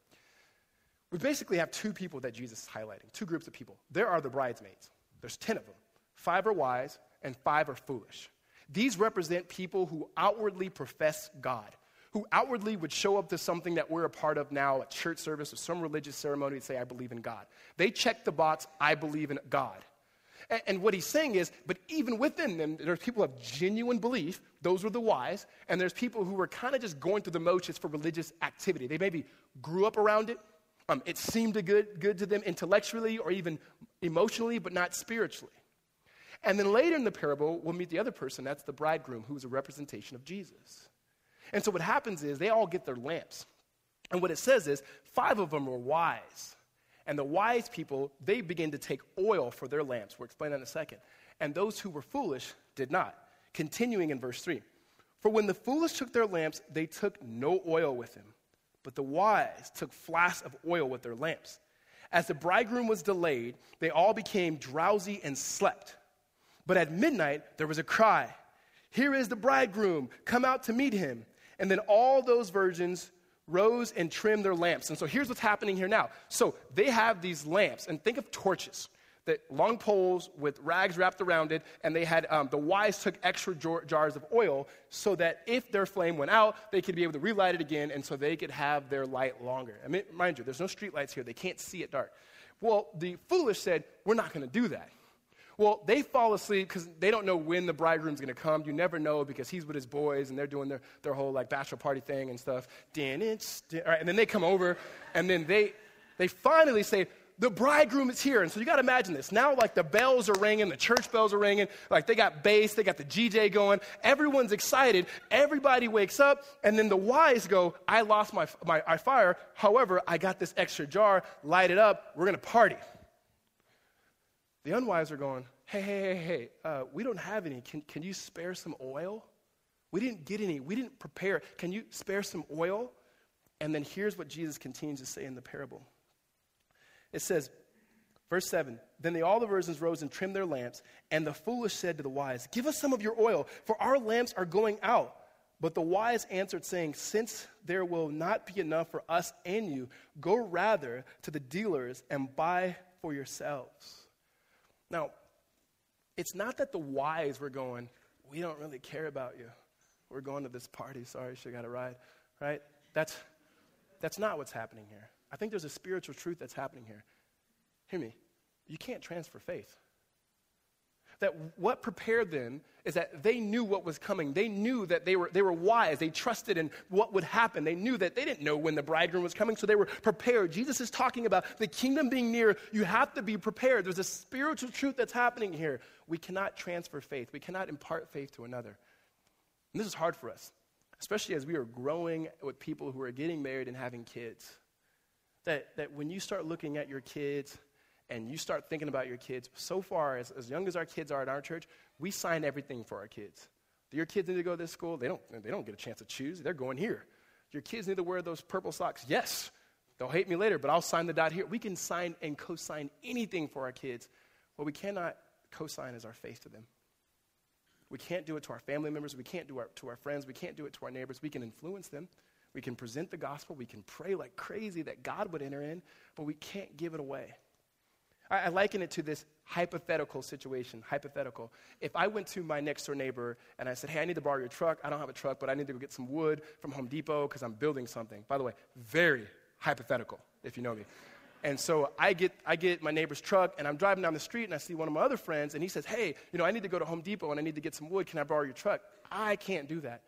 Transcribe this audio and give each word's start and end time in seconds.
we 1.12 1.18
basically 1.18 1.58
have 1.58 1.72
two 1.72 1.94
people 1.94 2.20
that 2.22 2.34
Jesus 2.34 2.64
is 2.64 2.68
highlighting, 2.68 3.12
two 3.14 3.26
groups 3.26 3.48
of 3.48 3.54
people. 3.54 3.78
There 3.92 4.08
are 4.08 4.22
the 4.22 4.30
bridesmaids, 4.30 4.92
there's 5.22 5.38
10 5.38 5.58
of 5.58 5.66
them. 5.66 5.76
Five 6.16 6.48
are 6.48 6.54
wise, 6.54 6.98
and 7.24 7.36
five 7.36 7.70
are 7.70 7.76
foolish. 7.76 8.30
These 8.72 8.98
represent 8.98 9.48
people 9.48 9.86
who 9.86 10.10
outwardly 10.18 10.70
profess 10.70 11.30
God, 11.42 11.76
who 12.12 12.26
outwardly 12.32 12.78
would 12.78 12.92
show 12.92 13.18
up 13.18 13.30
to 13.30 13.38
something 13.38 13.76
that 13.76 13.92
we're 13.92 14.06
a 14.06 14.10
part 14.10 14.38
of 14.38 14.52
now, 14.52 14.82
a 14.82 14.86
church 14.88 15.20
service 15.20 15.54
or 15.54 15.58
some 15.58 15.82
religious 15.82 16.16
ceremony, 16.16 16.56
and 16.56 16.64
say, 16.64 16.78
I 16.78 16.84
believe 16.84 17.12
in 17.12 17.22
God. 17.22 17.46
They 17.78 17.92
check 17.92 18.26
the 18.26 18.32
box, 18.32 18.66
I 18.80 18.96
believe 18.96 19.32
in 19.32 19.40
God. 19.50 19.84
And, 20.50 20.62
and 20.68 20.82
what 20.82 20.94
he's 20.94 21.06
saying 21.06 21.36
is, 21.36 21.52
but 21.68 21.78
even 21.88 22.18
within 22.18 22.58
them, 22.58 22.78
there's 22.80 23.00
people 23.00 23.24
of 23.24 23.40
genuine 23.42 24.00
belief, 24.00 24.42
those 24.62 24.84
were 24.84 24.90
the 24.90 25.02
wise, 25.02 25.46
and 25.70 25.80
there's 25.80 25.94
people 25.94 26.24
who 26.24 26.34
were 26.34 26.48
kind 26.48 26.74
of 26.74 26.82
just 26.82 27.00
going 27.00 27.22
through 27.22 27.34
the 27.34 27.40
motions 27.40 27.78
for 27.78 27.88
religious 27.90 28.34
activity. 28.42 28.88
They 28.88 28.98
maybe 28.98 29.26
grew 29.62 29.86
up 29.86 29.98
around 29.98 30.30
it, 30.30 30.40
um, 30.88 31.02
it 31.06 31.18
seemed 31.18 31.54
good, 31.66 32.00
good 32.00 32.18
to 32.20 32.26
them 32.26 32.44
intellectually 32.44 33.18
or 33.18 33.32
even 33.32 33.60
emotionally, 34.02 34.60
but 34.60 34.74
not 34.74 34.94
spiritually. 34.94 35.54
And 36.44 36.60
then 36.60 36.72
later 36.72 36.96
in 36.96 37.04
the 37.04 37.12
parable, 37.12 37.60
we'll 37.64 37.74
meet 37.74 37.90
the 37.90 38.00
other 38.00 38.12
person. 38.12 38.44
That's 38.44 38.64
the 38.64 38.74
bridegroom, 38.74 39.24
who 39.28 39.36
is 39.36 39.44
a 39.44 39.48
representation 39.48 40.16
of 40.16 40.24
Jesus. 40.24 40.90
And 41.54 41.64
so 41.64 41.72
what 41.72 41.82
happens 41.82 42.24
is 42.24 42.38
they 42.38 42.50
all 42.50 42.68
get 42.68 42.86
their 42.86 42.96
lamps. 42.96 43.46
And 44.12 44.22
what 44.22 44.30
it 44.30 44.38
says 44.38 44.68
is 44.68 44.84
five 45.14 45.40
of 45.40 45.50
them 45.50 45.66
were 45.66 45.78
wise. 45.78 46.56
And 47.08 47.18
the 47.18 47.24
wise 47.24 47.70
people, 47.70 48.12
they 48.24 48.42
begin 48.42 48.72
to 48.72 48.78
take 48.78 49.02
oil 49.20 49.50
for 49.50 49.68
their 49.68 49.84
lamps. 49.84 50.20
We'll 50.20 50.26
explain 50.26 50.52
that 50.52 50.58
in 50.58 50.64
a 50.64 50.68
second. 50.68 51.00
And 51.40 51.54
those 51.54 51.80
who 51.80 51.90
were 51.90 52.02
foolish 52.02 52.54
did 52.76 52.92
not. 52.92 53.16
Continuing 53.54 54.12
in 54.12 54.20
verse 54.20 54.42
3 54.42 54.62
For 55.20 55.30
when 55.30 55.48
the 55.48 55.54
foolish 55.54 55.94
took 55.94 56.14
their 56.14 56.26
lamps, 56.26 56.62
they 56.72 56.86
took 56.86 57.22
no 57.24 57.62
oil 57.68 57.96
with 57.96 58.14
them. 58.14 58.35
But 58.86 58.94
the 58.94 59.04
wise 59.04 59.72
took 59.76 59.92
flasks 59.92 60.46
of 60.46 60.56
oil 60.66 60.88
with 60.88 61.02
their 61.02 61.16
lamps. 61.16 61.60
As 62.12 62.28
the 62.28 62.36
bridegroom 62.36 62.88
was 62.88 63.02
delayed, 63.02 63.56
they 63.80 63.90
all 63.90 64.14
became 64.14 64.58
drowsy 64.58 65.20
and 65.24 65.36
slept. 65.36 65.96
But 66.68 66.78
at 66.78 66.92
midnight, 66.92 67.58
there 67.58 67.68
was 67.68 67.80
a 67.80 67.84
cry 67.84 68.34
Here 68.92 69.14
is 69.14 69.28
the 69.28 69.36
bridegroom, 69.36 70.10
come 70.24 70.46
out 70.46 70.64
to 70.64 70.74
meet 70.74 70.94
him. 70.94 71.26
And 71.58 71.70
then 71.70 71.80
all 71.80 72.22
those 72.22 72.52
virgins 72.52 73.12
rose 73.48 73.92
and 73.92 74.12
trimmed 74.12 74.46
their 74.46 74.56
lamps. 74.56 74.90
And 74.90 75.00
so 75.00 75.06
here's 75.06 75.30
what's 75.30 75.42
happening 75.42 75.76
here 75.76 75.88
now. 75.88 76.10
So 76.30 76.56
they 76.74 76.90
have 76.90 77.22
these 77.22 77.46
lamps, 77.46 77.88
and 77.88 78.02
think 78.02 78.18
of 78.18 78.30
torches 78.32 78.88
that 79.26 79.42
long 79.50 79.78
poles 79.78 80.30
with 80.38 80.60
rags 80.62 80.98
wrapped 80.98 81.22
around 81.22 81.52
it, 81.52 81.64
and 81.84 81.96
they 81.96 82.06
had 82.06 82.28
um, 82.30 82.48
the 82.52 82.58
wise 82.58 83.02
took 83.02 83.16
extra 83.24 83.56
jars 83.56 84.16
of 84.16 84.26
oil 84.34 84.68
so 84.90 85.16
that 85.16 85.42
if 85.48 85.72
their 85.72 85.86
flame 85.86 86.18
went 86.18 86.32
out, 86.32 86.56
they 86.72 86.82
could 86.82 86.96
be 86.96 87.04
able 87.04 87.14
to 87.14 87.20
relight 87.20 87.56
it 87.56 87.62
again, 87.62 87.92
and 87.92 88.04
so 88.04 88.16
they 88.16 88.36
could 88.36 88.52
have 88.52 88.90
their 88.90 89.06
light 89.06 89.44
longer. 89.44 89.80
I 89.84 89.88
mean, 89.88 90.04
mind 90.14 90.38
you, 90.38 90.44
there's 90.44 90.60
no 90.60 90.68
street 90.68 90.94
lights 90.94 91.14
here; 91.14 91.24
they 91.24 91.34
can't 91.34 91.60
see 91.60 91.84
it 91.84 91.92
dark. 91.92 92.12
Well, 92.62 92.88
the 92.98 93.18
foolish 93.28 93.60
said, 93.60 93.84
"We're 94.06 94.16
not 94.16 94.34
going 94.34 94.48
to 94.48 94.52
do 94.52 94.68
that." 94.70 94.90
Well, 95.58 95.82
they 95.86 96.02
fall 96.02 96.34
asleep 96.34 96.68
because 96.68 96.90
they 97.00 97.12
don't 97.12 97.26
know 97.26 97.38
when 97.38 97.66
the 97.66 97.74
bridegroom's 97.74 98.20
going 98.20 98.34
to 98.34 98.40
come. 98.40 98.64
You 98.66 98.74
never 98.74 99.00
know 99.00 99.24
because 99.24 99.50
he's 99.50 99.66
with 99.66 99.76
his 99.76 99.86
boys 99.86 100.30
and 100.30 100.38
they're 100.38 100.48
doing 100.48 100.68
their, 100.68 100.82
their 101.02 101.14
whole 101.14 101.32
like 101.32 101.50
bachelor 101.50 101.78
party 101.78 102.02
thing 102.02 102.30
and 102.30 102.38
stuff. 102.38 102.68
Dan, 102.94 103.22
it's, 103.22 103.64
all 103.74 103.80
right, 103.92 104.00
and 104.00 104.08
then 104.08 104.18
they 104.18 104.26
come 104.26 104.44
over 104.44 104.78
and 105.14 105.30
then 105.30 105.46
they, 105.46 105.72
they 106.18 106.28
finally 106.28 106.84
say, 106.84 107.08
the 107.38 107.50
bridegroom 107.50 108.10
is 108.10 108.22
here. 108.22 108.42
And 108.42 108.52
so 108.52 108.60
you 108.60 108.66
got 108.66 108.78
to 108.78 108.82
imagine 108.82 109.14
this. 109.14 109.32
Now, 109.32 109.56
like 109.56 109.76
the 109.76 109.84
bells 109.84 110.30
are 110.30 110.40
ringing, 110.40 110.70
the 110.70 110.78
church 110.78 111.12
bells 111.12 111.34
are 111.34 111.38
ringing, 111.38 111.68
like 111.90 112.08
they 112.08 112.16
got 112.16 112.44
bass, 112.44 112.74
they 112.74 112.84
got 112.84 112.98
the 112.98 113.04
DJ 113.04 113.52
going. 113.52 113.80
Everyone's 114.04 114.52
excited. 114.52 115.08
Everybody 115.32 115.88
wakes 115.88 116.20
up, 116.20 116.46
and 116.64 116.78
then 116.80 116.88
the 116.88 116.98
wise 116.98 117.48
go, 117.48 117.76
I 117.88 118.02
lost 118.02 118.34
my, 118.34 118.48
my, 118.66 118.82
my 118.88 118.98
fire. 118.98 119.38
However, 119.54 120.02
I 120.08 120.18
got 120.18 120.40
this 120.40 120.54
extra 120.56 120.88
jar, 120.88 121.24
light 121.44 121.72
it 121.72 121.78
up, 121.78 122.14
we're 122.16 122.26
going 122.26 122.36
to 122.36 122.42
party. 122.42 122.78
The 124.64 124.72
unwise 124.72 125.12
are 125.12 125.18
going, 125.18 125.46
hey, 125.66 125.82
hey, 125.82 126.02
hey, 126.02 126.24
hey, 126.24 126.50
uh, 126.64 126.84
we 126.94 127.04
don't 127.04 127.20
have 127.20 127.46
any. 127.46 127.62
Can, 127.62 127.82
can 127.82 128.02
you 128.02 128.14
spare 128.14 128.54
some 128.54 128.76
oil? 128.82 129.26
We 129.92 130.00
didn't 130.00 130.26
get 130.26 130.42
any. 130.42 130.60
We 130.60 130.76
didn't 130.76 130.98
prepare. 131.00 131.42
Can 131.58 131.72
you 131.72 131.84
spare 131.90 132.24
some 132.24 132.44
oil? 132.56 132.92
And 133.62 133.74
then 133.74 133.84
here's 133.84 134.18
what 134.18 134.28
Jesus 134.28 134.58
continues 134.58 135.00
to 135.00 135.06
say 135.06 135.26
in 135.26 135.36
the 135.36 135.42
parable. 135.42 135.82
It 137.16 137.22
says, 137.22 137.50
verse 138.30 138.48
7 138.50 138.78
Then 139.00 139.14
they, 139.14 139.22
all 139.22 139.40
the 139.40 139.48
virgins 139.48 139.80
rose 139.80 140.02
and 140.02 140.12
trimmed 140.12 140.36
their 140.36 140.46
lamps, 140.46 140.84
and 141.10 141.26
the 141.26 141.34
foolish 141.34 141.74
said 141.74 141.96
to 141.98 142.04
the 142.04 142.10
wise, 142.10 142.48
Give 142.52 142.68
us 142.68 142.78
some 142.78 142.92
of 142.92 143.02
your 143.02 143.20
oil, 143.20 143.48
for 143.64 143.82
our 143.82 143.98
lamps 143.98 144.34
are 144.36 144.46
going 144.46 144.78
out. 144.84 145.16
But 145.62 145.74
the 145.74 145.82
wise 145.82 146.28
answered, 146.30 146.66
saying, 146.66 146.96
Since 146.96 147.48
there 147.66 147.86
will 147.86 148.10
not 148.10 148.46
be 148.46 148.60
enough 148.60 148.92
for 148.92 149.02
us 149.08 149.32
and 149.46 149.72
you, 149.72 149.88
go 150.20 150.36
rather 150.36 151.06
to 151.22 151.32
the 151.32 151.40
dealers 151.40 152.04
and 152.10 152.36
buy 152.36 152.76
for 153.02 153.14
yourselves. 153.14 154.02
Now, 154.92 155.12
it's 156.18 156.36
not 156.36 156.58
that 156.58 156.74
the 156.74 156.80
wise 156.80 157.40
were 157.40 157.50
going, 157.50 157.90
We 158.30 158.42
don't 158.42 158.60
really 158.60 158.80
care 158.80 159.08
about 159.08 159.36
you. 159.40 159.50
We're 160.10 160.20
going 160.20 160.44
to 160.44 160.50
this 160.50 160.68
party. 160.68 161.06
Sorry, 161.06 161.38
she 161.38 161.50
got 161.50 161.64
a 161.64 161.70
ride. 161.70 161.96
Right? 162.42 162.62
That's, 162.94 163.16
that's 164.02 164.20
not 164.20 164.38
what's 164.38 164.52
happening 164.52 164.86
here. 164.90 165.10
I 165.36 165.38
think 165.38 165.52
there's 165.52 165.66
a 165.66 165.70
spiritual 165.70 166.16
truth 166.16 166.40
that's 166.40 166.54
happening 166.54 166.86
here. 166.86 167.04
Hear 167.90 168.00
me. 168.00 168.16
You 168.68 168.78
can't 168.78 169.02
transfer 169.02 169.38
faith. 169.38 169.76
That 171.20 171.34
what 171.58 171.82
prepared 171.82 172.32
them 172.32 172.62
is 172.86 172.94
that 172.94 173.22
they 173.22 173.42
knew 173.42 173.66
what 173.66 173.84
was 173.84 174.00
coming. 174.00 174.32
They 174.32 174.48
knew 174.48 174.86
that 174.86 175.04
they 175.04 175.18
were, 175.18 175.30
they 175.34 175.42
were 175.42 175.52
wise. 175.52 176.00
They 176.00 176.08
trusted 176.08 176.58
in 176.58 176.72
what 176.88 177.12
would 177.12 177.26
happen. 177.26 177.66
They 177.66 177.76
knew 177.76 177.98
that 177.98 178.16
they 178.16 178.24
didn't 178.24 178.46
know 178.46 178.56
when 178.56 178.76
the 178.76 178.84
bridegroom 178.84 179.24
was 179.24 179.34
coming, 179.34 179.58
so 179.58 179.68
they 179.68 179.76
were 179.76 179.88
prepared. 179.88 180.54
Jesus 180.54 180.80
is 180.80 180.90
talking 180.90 181.26
about 181.26 181.44
the 181.58 181.68
kingdom 181.68 182.08
being 182.08 182.32
near. 182.32 182.56
You 182.72 182.86
have 182.86 183.14
to 183.16 183.22
be 183.22 183.36
prepared. 183.36 183.84
There's 183.84 184.00
a 184.00 184.06
spiritual 184.06 184.70
truth 184.70 184.96
that's 184.96 185.12
happening 185.12 185.52
here. 185.52 185.82
We 186.08 186.18
cannot 186.18 186.56
transfer 186.56 187.02
faith, 187.02 187.34
we 187.34 187.42
cannot 187.42 187.68
impart 187.68 188.10
faith 188.10 188.34
to 188.38 188.46
another. 188.46 188.78
And 189.74 189.82
this 189.82 189.88
is 189.88 189.94
hard 189.94 190.16
for 190.16 190.30
us, 190.30 190.54
especially 191.02 191.36
as 191.36 191.46
we 191.46 191.56
are 191.56 191.66
growing 191.66 192.30
with 192.42 192.58
people 192.58 192.94
who 192.94 193.02
are 193.02 193.12
getting 193.12 193.44
married 193.44 193.68
and 193.68 193.76
having 193.76 194.06
kids. 194.06 194.56
That, 195.46 195.68
that 195.78 195.94
when 195.94 196.10
you 196.10 196.20
start 196.20 196.46
looking 196.46 196.78
at 196.78 196.90
your 196.90 197.02
kids, 197.02 197.58
and 198.10 198.30
you 198.30 198.38
start 198.38 198.70
thinking 198.70 198.88
about 198.88 199.08
your 199.08 199.18
kids, 199.18 199.50
so 199.56 199.82
far, 199.82 200.18
as, 200.18 200.32
as 200.32 200.50
young 200.50 200.68
as 200.68 200.76
our 200.76 200.86
kids 200.86 201.12
are 201.12 201.22
at 201.22 201.30
our 201.30 201.42
church, 201.42 201.68
we 202.00 202.12
sign 202.12 202.44
everything 202.44 202.84
for 202.84 202.98
our 202.98 203.08
kids. 203.08 203.48
Your 203.92 204.06
kids 204.06 204.28
need 204.28 204.36
to 204.36 204.44
go 204.44 204.52
to 204.52 204.58
this 204.58 204.72
school? 204.72 204.98
They 204.98 205.08
don't, 205.08 205.22
they 205.44 205.50
don't 205.50 205.66
get 205.66 205.74
a 205.74 205.78
chance 205.78 206.00
to 206.00 206.06
choose. 206.06 206.42
They're 206.42 206.54
going 206.54 206.78
here. 206.78 207.06
Your 207.52 207.62
kids 207.62 207.88
need 207.88 207.98
to 207.98 208.04
wear 208.04 208.22
those 208.22 208.42
purple 208.42 208.72
socks? 208.72 209.06
Yes. 209.08 209.52
They'll 209.98 210.10
hate 210.10 210.28
me 210.28 210.36
later, 210.36 210.60
but 210.60 210.70
I'll 210.70 210.82
sign 210.82 211.08
the 211.08 211.14
dot 211.14 211.32
here. 211.32 211.46
We 211.46 211.60
can 211.60 211.78
sign 211.78 212.16
and 212.22 212.38
co 212.38 212.56
sign 212.56 212.90
anything 213.04 213.48
for 213.48 213.64
our 213.64 213.72
kids. 213.72 214.10
What 214.58 214.66
we 214.66 214.74
cannot 214.74 215.16
co 215.52 215.68
sign 215.68 215.96
is 215.96 216.04
our 216.04 216.14
faith 216.14 216.42
to 216.42 216.50
them. 216.50 216.64
We 217.90 217.98
can't 217.98 218.26
do 218.26 218.36
it 218.36 218.44
to 218.44 218.54
our 218.54 218.60
family 218.60 218.90
members. 218.90 219.16
We 219.16 219.24
can't 219.24 219.48
do 219.48 219.60
it 219.60 219.74
to 219.78 219.88
our 219.88 219.96
friends. 219.96 220.28
We 220.28 220.34
can't 220.34 220.58
do 220.58 220.66
it 220.66 220.74
to 220.74 220.86
our 220.86 220.92
neighbors. 220.92 221.22
We 221.22 221.30
can 221.30 221.44
influence 221.44 221.88
them. 221.88 222.10
We 222.56 222.62
can 222.62 222.76
present 222.76 223.12
the 223.12 223.18
gospel. 223.18 223.56
We 223.56 223.66
can 223.66 223.84
pray 223.86 224.16
like 224.16 224.38
crazy 224.38 224.82
that 224.84 225.04
God 225.04 225.32
would 225.34 225.42
enter 225.42 225.62
in, 225.62 225.82
but 226.16 226.24
we 226.24 226.34
can't 226.36 226.76
give 226.78 226.94
it 226.94 227.02
away. 227.02 227.34
I, 228.32 228.40
I 228.40 228.48
liken 228.48 228.82
it 228.82 228.90
to 228.92 229.04
this 229.04 229.26
hypothetical 229.44 230.22
situation. 230.22 230.82
Hypothetical. 230.88 231.52
If 231.82 231.94
I 231.98 232.08
went 232.08 232.28
to 232.28 232.44
my 232.44 232.62
next 232.62 232.86
door 232.86 232.96
neighbor 232.96 233.38
and 233.60 233.68
I 233.68 233.74
said, 233.74 233.90
Hey, 233.90 234.02
I 234.02 234.06
need 234.06 234.16
to 234.16 234.22
borrow 234.22 234.40
your 234.40 234.48
truck. 234.48 234.80
I 234.86 234.90
don't 234.90 235.00
have 235.00 235.10
a 235.10 235.14
truck, 235.14 235.38
but 235.38 235.50
I 235.50 235.54
need 235.54 235.68
to 235.68 235.74
go 235.74 235.80
get 235.80 235.92
some 235.92 236.10
wood 236.10 236.42
from 236.62 236.72
Home 236.72 236.88
Depot 236.88 237.28
because 237.28 237.44
I'm 237.44 237.54
building 237.54 237.88
something. 237.88 238.24
By 238.30 238.38
the 238.38 238.46
way, 238.46 238.54
very 238.78 239.28
hypothetical, 239.58 240.20
if 240.44 240.56
you 240.56 240.64
know 240.64 240.74
me. 240.74 240.86
And 241.44 241.60
so 241.60 241.92
I 242.00 242.14
get, 242.14 242.32
I 242.46 242.56
get 242.56 242.82
my 242.82 242.90
neighbor's 242.90 243.22
truck 243.22 243.54
and 243.60 243.68
I'm 243.68 243.76
driving 243.76 244.02
down 244.02 244.14
the 244.14 244.20
street 244.20 244.46
and 244.46 244.54
I 244.54 244.58
see 244.58 244.76
one 244.76 244.88
of 244.88 244.94
my 244.94 245.02
other 245.02 245.18
friends 245.18 245.56
and 245.56 245.62
he 245.62 245.68
says, 245.68 245.86
Hey, 245.86 246.16
you 246.32 246.40
know, 246.40 246.46
I 246.46 246.52
need 246.52 246.64
to 246.64 246.70
go 246.70 246.80
to 246.80 246.86
Home 246.86 247.02
Depot 247.02 247.32
and 247.32 247.40
I 247.40 247.44
need 247.44 247.56
to 247.56 247.62
get 247.62 247.76
some 247.76 247.90
wood. 247.90 248.08
Can 248.08 248.18
I 248.18 248.24
borrow 248.24 248.44
your 248.44 248.54
truck? 248.54 248.80
I 249.12 249.36
can't 249.36 249.68
do 249.68 249.82
that. 249.82 250.02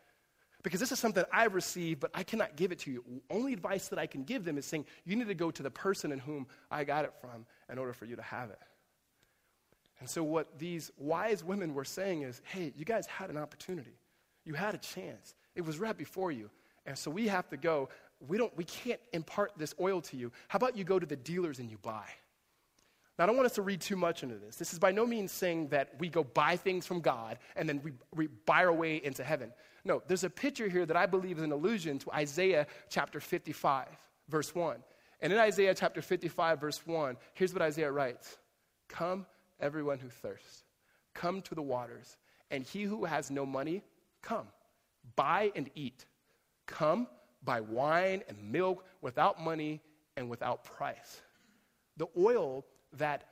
Because 0.62 0.80
this 0.80 0.90
is 0.90 0.98
something 0.98 1.24
I've 1.32 1.54
received, 1.54 2.00
but 2.00 2.10
I 2.14 2.24
cannot 2.24 2.56
give 2.56 2.72
it 2.72 2.80
to 2.80 2.90
you. 2.90 3.04
Only 3.30 3.52
advice 3.52 3.88
that 3.88 3.98
I 3.98 4.06
can 4.06 4.24
give 4.24 4.44
them 4.44 4.58
is 4.58 4.66
saying, 4.66 4.86
you 5.04 5.14
need 5.14 5.28
to 5.28 5.34
go 5.34 5.50
to 5.50 5.62
the 5.62 5.70
person 5.70 6.10
in 6.10 6.18
whom 6.18 6.46
I 6.70 6.84
got 6.84 7.04
it 7.04 7.14
from 7.20 7.46
in 7.70 7.78
order 7.78 7.92
for 7.92 8.06
you 8.06 8.16
to 8.16 8.22
have 8.22 8.50
it. 8.50 8.58
And 10.00 10.08
so, 10.08 10.22
what 10.22 10.58
these 10.58 10.90
wise 10.96 11.42
women 11.42 11.74
were 11.74 11.84
saying 11.84 12.22
is, 12.22 12.40
hey, 12.44 12.72
you 12.76 12.84
guys 12.84 13.06
had 13.06 13.30
an 13.30 13.36
opportunity. 13.36 13.98
You 14.44 14.54
had 14.54 14.74
a 14.74 14.78
chance. 14.78 15.34
It 15.54 15.64
was 15.64 15.78
right 15.78 15.96
before 15.96 16.30
you. 16.30 16.50
And 16.86 16.96
so, 16.96 17.10
we 17.10 17.26
have 17.28 17.48
to 17.48 17.56
go. 17.56 17.88
We, 18.26 18.38
don't, 18.38 18.56
we 18.56 18.64
can't 18.64 19.00
impart 19.12 19.52
this 19.56 19.74
oil 19.80 20.00
to 20.02 20.16
you. 20.16 20.32
How 20.48 20.56
about 20.56 20.76
you 20.76 20.84
go 20.84 20.98
to 20.98 21.06
the 21.06 21.16
dealers 21.16 21.58
and 21.58 21.70
you 21.70 21.78
buy? 21.78 22.06
Now, 23.16 23.24
I 23.24 23.26
don't 23.26 23.36
want 23.36 23.46
us 23.46 23.54
to 23.54 23.62
read 23.62 23.80
too 23.80 23.96
much 23.96 24.22
into 24.22 24.36
this. 24.36 24.56
This 24.56 24.72
is 24.72 24.78
by 24.78 24.92
no 24.92 25.04
means 25.04 25.32
saying 25.32 25.68
that 25.68 25.90
we 25.98 26.08
go 26.08 26.22
buy 26.22 26.56
things 26.56 26.86
from 26.86 27.00
God 27.00 27.38
and 27.56 27.68
then 27.68 27.80
we, 27.82 27.92
we 28.14 28.28
buy 28.46 28.64
our 28.64 28.72
way 28.72 28.96
into 29.02 29.24
heaven. 29.24 29.52
No, 29.88 30.02
there's 30.06 30.22
a 30.22 30.30
picture 30.30 30.68
here 30.68 30.84
that 30.84 30.98
I 30.98 31.06
believe 31.06 31.38
is 31.38 31.42
an 31.42 31.50
allusion 31.50 31.98
to 32.00 32.12
Isaiah 32.12 32.66
chapter 32.90 33.20
55, 33.20 33.86
verse 34.28 34.54
1. 34.54 34.76
And 35.22 35.32
in 35.32 35.38
Isaiah 35.38 35.74
chapter 35.74 36.02
55, 36.02 36.60
verse 36.60 36.86
1, 36.86 37.16
here's 37.32 37.54
what 37.54 37.62
Isaiah 37.62 37.90
writes 37.90 38.36
Come, 38.88 39.24
everyone 39.58 39.98
who 39.98 40.10
thirsts, 40.10 40.64
come 41.14 41.40
to 41.40 41.54
the 41.54 41.62
waters, 41.62 42.18
and 42.50 42.62
he 42.62 42.82
who 42.82 43.06
has 43.06 43.30
no 43.30 43.46
money, 43.46 43.82
come, 44.20 44.46
buy 45.16 45.52
and 45.56 45.70
eat. 45.74 46.04
Come, 46.66 47.08
buy 47.42 47.62
wine 47.62 48.22
and 48.28 48.52
milk 48.52 48.84
without 49.00 49.40
money 49.40 49.80
and 50.18 50.28
without 50.28 50.64
price. 50.64 51.22
The 51.96 52.08
oil 52.14 52.66
that 52.98 53.24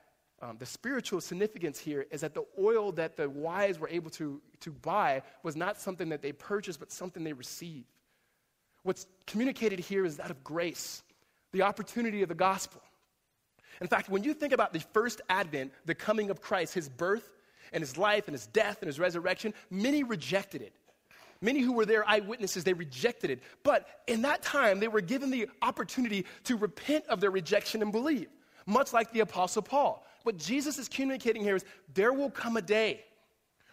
um, 0.42 0.56
the 0.58 0.66
spiritual 0.66 1.20
significance 1.20 1.78
here 1.78 2.06
is 2.10 2.20
that 2.20 2.34
the 2.34 2.44
oil 2.58 2.92
that 2.92 3.16
the 3.16 3.28
wise 3.28 3.78
were 3.78 3.88
able 3.88 4.10
to, 4.10 4.40
to 4.60 4.70
buy 4.70 5.22
was 5.42 5.56
not 5.56 5.80
something 5.80 6.10
that 6.10 6.20
they 6.20 6.32
purchased, 6.32 6.78
but 6.78 6.92
something 6.92 7.24
they 7.24 7.32
received. 7.32 7.86
What's 8.82 9.06
communicated 9.26 9.78
here 9.78 10.04
is 10.04 10.18
that 10.18 10.30
of 10.30 10.44
grace, 10.44 11.02
the 11.52 11.62
opportunity 11.62 12.22
of 12.22 12.28
the 12.28 12.34
gospel. 12.34 12.82
In 13.80 13.88
fact, 13.88 14.08
when 14.08 14.24
you 14.24 14.34
think 14.34 14.52
about 14.52 14.72
the 14.72 14.80
first 14.80 15.20
advent, 15.28 15.72
the 15.86 15.94
coming 15.94 16.30
of 16.30 16.40
Christ, 16.40 16.74
his 16.74 16.88
birth 16.88 17.28
and 17.72 17.82
his 17.82 17.96
life 17.96 18.28
and 18.28 18.34
his 18.34 18.46
death 18.46 18.78
and 18.80 18.86
his 18.86 18.98
resurrection, 18.98 19.54
many 19.70 20.04
rejected 20.04 20.62
it. 20.62 20.74
Many 21.40 21.60
who 21.60 21.72
were 21.72 21.84
there 21.84 22.08
eyewitnesses, 22.08 22.64
they 22.64 22.72
rejected 22.72 23.30
it. 23.30 23.42
But 23.62 23.86
in 24.06 24.22
that 24.22 24.42
time, 24.42 24.80
they 24.80 24.88
were 24.88 25.02
given 25.02 25.30
the 25.30 25.48
opportunity 25.62 26.24
to 26.44 26.56
repent 26.56 27.06
of 27.08 27.20
their 27.20 27.30
rejection 27.30 27.82
and 27.82 27.92
believe, 27.92 28.28
much 28.66 28.92
like 28.92 29.12
the 29.12 29.20
Apostle 29.20 29.62
Paul. 29.62 30.06
What 30.26 30.38
Jesus 30.38 30.76
is 30.76 30.88
communicating 30.88 31.44
here 31.44 31.54
is 31.54 31.64
there 31.94 32.12
will 32.12 32.30
come 32.30 32.56
a 32.56 32.60
day 32.60 33.04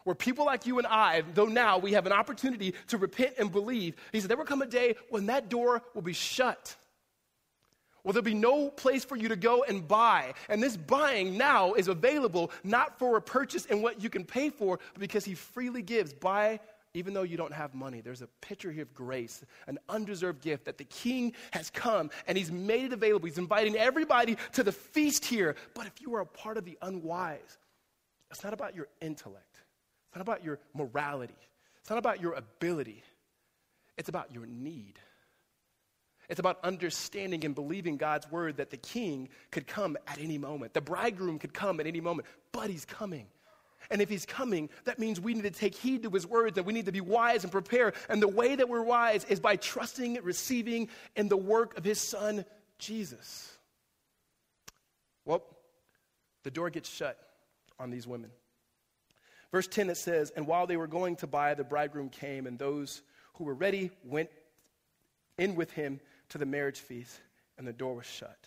where 0.04 0.14
people 0.14 0.46
like 0.46 0.68
you 0.68 0.78
and 0.78 0.86
I, 0.86 1.24
though 1.34 1.48
now 1.48 1.80
we 1.80 1.94
have 1.94 2.06
an 2.06 2.12
opportunity 2.12 2.76
to 2.90 3.00
repent 3.00 3.34
and 3.40 3.52
believe, 3.52 3.96
he 4.12 4.20
said 4.20 4.30
there 4.30 4.38
will 4.38 4.46
come 4.46 4.62
a 4.62 4.68
day 4.68 4.94
when 5.10 5.26
that 5.26 5.50
door 5.50 5.82
will 5.96 6.04
be 6.04 6.14
shut. 6.14 6.76
Well, 8.04 8.14
there'll 8.14 8.24
be 8.24 8.36
no 8.36 8.70
place 8.70 9.04
for 9.04 9.16
you 9.16 9.30
to 9.30 9.36
go 9.36 9.64
and 9.64 9.88
buy. 9.88 10.36
And 10.48 10.62
this 10.62 10.78
buying 10.78 11.40
now 11.40 11.74
is 11.74 11.88
available 11.88 12.52
not 12.64 13.00
for 13.00 13.18
a 13.18 13.22
purchase 13.22 13.66
and 13.66 13.82
what 13.82 14.04
you 14.04 14.12
can 14.12 14.24
pay 14.24 14.52
for, 14.52 14.78
but 14.94 15.00
because 15.00 15.26
he 15.26 15.34
freely 15.34 15.82
gives. 15.82 16.14
Buy 16.14 16.60
even 16.94 17.14
though 17.14 17.24
you 17.24 17.38
don't 17.38 17.54
have 17.54 17.74
money, 17.74 18.02
there's 18.02 18.22
a 18.22 18.28
picture 18.42 18.72
here 18.72 18.84
of 18.84 18.94
grace, 18.94 19.44
an 19.68 19.80
undeserved 19.90 20.42
gift 20.42 20.66
that 20.66 20.78
the 20.78 20.84
king 20.84 21.34
has 21.52 21.70
come 21.70 22.12
and 22.28 22.38
he's 22.38 22.52
made 22.52 22.86
it 22.86 22.94
available. 22.94 23.26
He's 23.26 23.38
inviting 23.38 23.76
everybody 23.76 24.38
to 24.54 24.64
the 24.64 24.72
feast 24.72 25.26
here. 25.26 25.56
But 25.74 25.88
if 25.88 26.02
you 26.02 26.14
are 26.16 26.22
a 26.22 26.26
part 26.26 26.58
of 26.58 26.66
the 26.66 26.78
unwise, 26.82 27.58
it's 28.30 28.44
not 28.44 28.54
about 28.54 28.76
your 28.76 28.88
intellect, 29.02 29.58
it's 30.08 30.16
not 30.16 30.22
about 30.22 30.44
your 30.44 30.60
morality, 30.74 31.38
it's 31.82 31.90
not 31.90 32.00
about 32.00 32.22
your 32.22 32.34
ability, 32.34 33.04
it's 33.98 34.10
about 34.10 34.34
your 34.34 34.46
need. 34.46 35.00
It's 36.30 36.40
about 36.40 36.64
understanding 36.64 37.44
and 37.44 37.54
believing 37.54 37.98
God's 37.98 38.32
word 38.32 38.58
that 38.58 38.70
the 38.70 38.78
king 38.78 39.28
could 39.52 39.68
come 39.68 39.98
at 40.08 40.20
any 40.20 40.38
moment. 40.38 40.74
The 40.74 40.82
bridegroom 40.82 41.38
could 41.38 41.54
come 41.54 41.82
at 41.82 41.86
any 41.86 42.00
moment, 42.00 42.28
but 42.54 42.70
he's 42.70 42.86
coming. 42.86 43.28
And 43.90 44.02
if 44.02 44.10
he's 44.10 44.26
coming, 44.26 44.70
that 44.86 45.00
means 45.00 45.20
we 45.20 45.34
need 45.34 45.44
to 45.44 45.52
take 45.52 45.76
heed 45.76 46.04
to 46.04 46.10
his 46.10 46.26
words 46.26 46.58
and 46.58 46.66
we 46.66 46.74
need 46.74 46.86
to 46.86 46.92
be 46.92 47.02
wise 47.02 47.44
and 47.44 47.52
prepare. 47.52 47.94
And 48.10 48.22
the 48.22 48.28
way 48.28 48.56
that 48.56 48.70
we're 48.70 48.84
wise 48.84 49.26
is 49.26 49.40
by 49.40 49.56
trusting, 49.56 50.20
receiving, 50.24 50.90
in 51.16 51.28
the 51.28 51.38
work 51.38 51.78
of 51.78 51.84
his 51.84 52.00
son, 52.00 52.46
Jesus. 52.80 53.58
Well, 55.26 55.44
the 56.44 56.52
door 56.52 56.70
gets 56.70 56.90
shut 56.90 57.18
on 57.80 57.90
these 57.90 58.08
women. 58.08 58.32
Verse 59.52 59.68
10 59.68 59.90
it 59.90 59.98
says, 59.98 60.32
And 60.36 60.48
while 60.48 60.68
they 60.68 60.78
were 60.78 60.88
going 60.88 61.16
to 61.18 61.28
buy, 61.28 61.54
the 61.54 61.64
bridegroom 61.64 62.10
came, 62.10 62.48
and 62.48 62.58
those 62.58 63.02
who 63.36 63.44
were 63.44 63.54
ready 63.54 63.92
went 64.04 64.30
in 65.38 65.56
with 65.56 65.72
him 65.72 66.00
to 66.30 66.38
the 66.38 66.46
marriage 66.46 66.80
feast, 66.80 67.20
and 67.58 67.68
the 67.68 67.74
door 67.74 67.96
was 67.96 68.06
shut. 68.06 68.38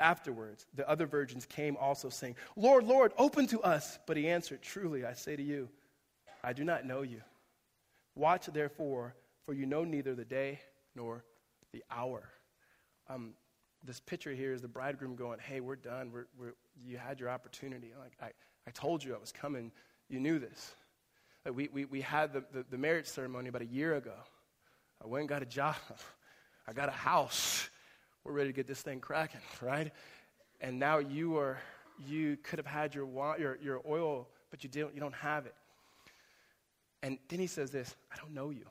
Afterwards, 0.00 0.66
the 0.74 0.88
other 0.88 1.06
virgins 1.06 1.46
came 1.46 1.76
also, 1.76 2.08
saying, 2.08 2.36
Lord, 2.56 2.84
Lord, 2.84 3.12
open 3.18 3.46
to 3.48 3.60
us. 3.62 3.98
But 4.06 4.16
he 4.16 4.28
answered, 4.28 4.62
Truly, 4.62 5.04
I 5.04 5.14
say 5.14 5.36
to 5.36 5.42
you, 5.42 5.68
I 6.42 6.52
do 6.52 6.64
not 6.64 6.86
know 6.86 7.02
you. 7.02 7.20
Watch 8.14 8.46
therefore, 8.46 9.14
for 9.44 9.52
you 9.52 9.66
know 9.66 9.84
neither 9.84 10.14
the 10.14 10.24
day 10.24 10.60
nor 10.94 11.24
the 11.72 11.84
hour. 11.90 12.28
Um, 13.08 13.34
this 13.84 14.00
picture 14.00 14.32
here 14.32 14.52
is 14.52 14.60
the 14.60 14.68
bridegroom 14.68 15.16
going, 15.16 15.38
Hey, 15.38 15.60
we're 15.60 15.76
done. 15.76 16.10
We're, 16.12 16.26
we're, 16.38 16.54
you 16.84 16.98
had 16.98 17.20
your 17.20 17.30
opportunity. 17.30 17.92
Like, 17.98 18.12
I, 18.20 18.32
I 18.66 18.70
told 18.70 19.02
you 19.02 19.14
I 19.14 19.18
was 19.18 19.32
coming. 19.32 19.72
You 20.08 20.20
knew 20.20 20.38
this. 20.38 20.74
Like 21.44 21.56
we, 21.56 21.68
we, 21.72 21.84
we 21.86 22.00
had 22.00 22.32
the, 22.32 22.44
the, 22.52 22.64
the 22.70 22.78
marriage 22.78 23.06
ceremony 23.06 23.48
about 23.48 23.62
a 23.62 23.66
year 23.66 23.94
ago. 23.96 24.14
I 25.02 25.06
went 25.06 25.22
and 25.22 25.28
got 25.28 25.42
a 25.42 25.46
job. 25.46 25.76
I 26.68 26.72
got 26.72 26.88
a 26.88 26.92
house 26.92 27.70
we're 28.24 28.32
ready 28.32 28.48
to 28.48 28.52
get 28.52 28.66
this 28.66 28.82
thing 28.82 29.00
cracking, 29.00 29.40
right? 29.60 29.92
And 30.60 30.78
now 30.78 30.98
you 30.98 31.36
are, 31.36 31.58
you 32.06 32.36
could 32.42 32.58
have 32.58 32.66
had 32.66 32.94
your, 32.94 33.08
your, 33.38 33.58
your 33.62 33.80
oil, 33.88 34.28
but 34.50 34.62
you, 34.62 34.70
didn't, 34.70 34.94
you 34.94 35.00
don't 35.00 35.14
have 35.14 35.46
it. 35.46 35.54
And 37.02 37.18
then 37.28 37.38
he 37.38 37.46
says 37.46 37.70
this 37.70 37.94
I 38.12 38.16
don't 38.16 38.34
know 38.34 38.50
you. 38.50 38.66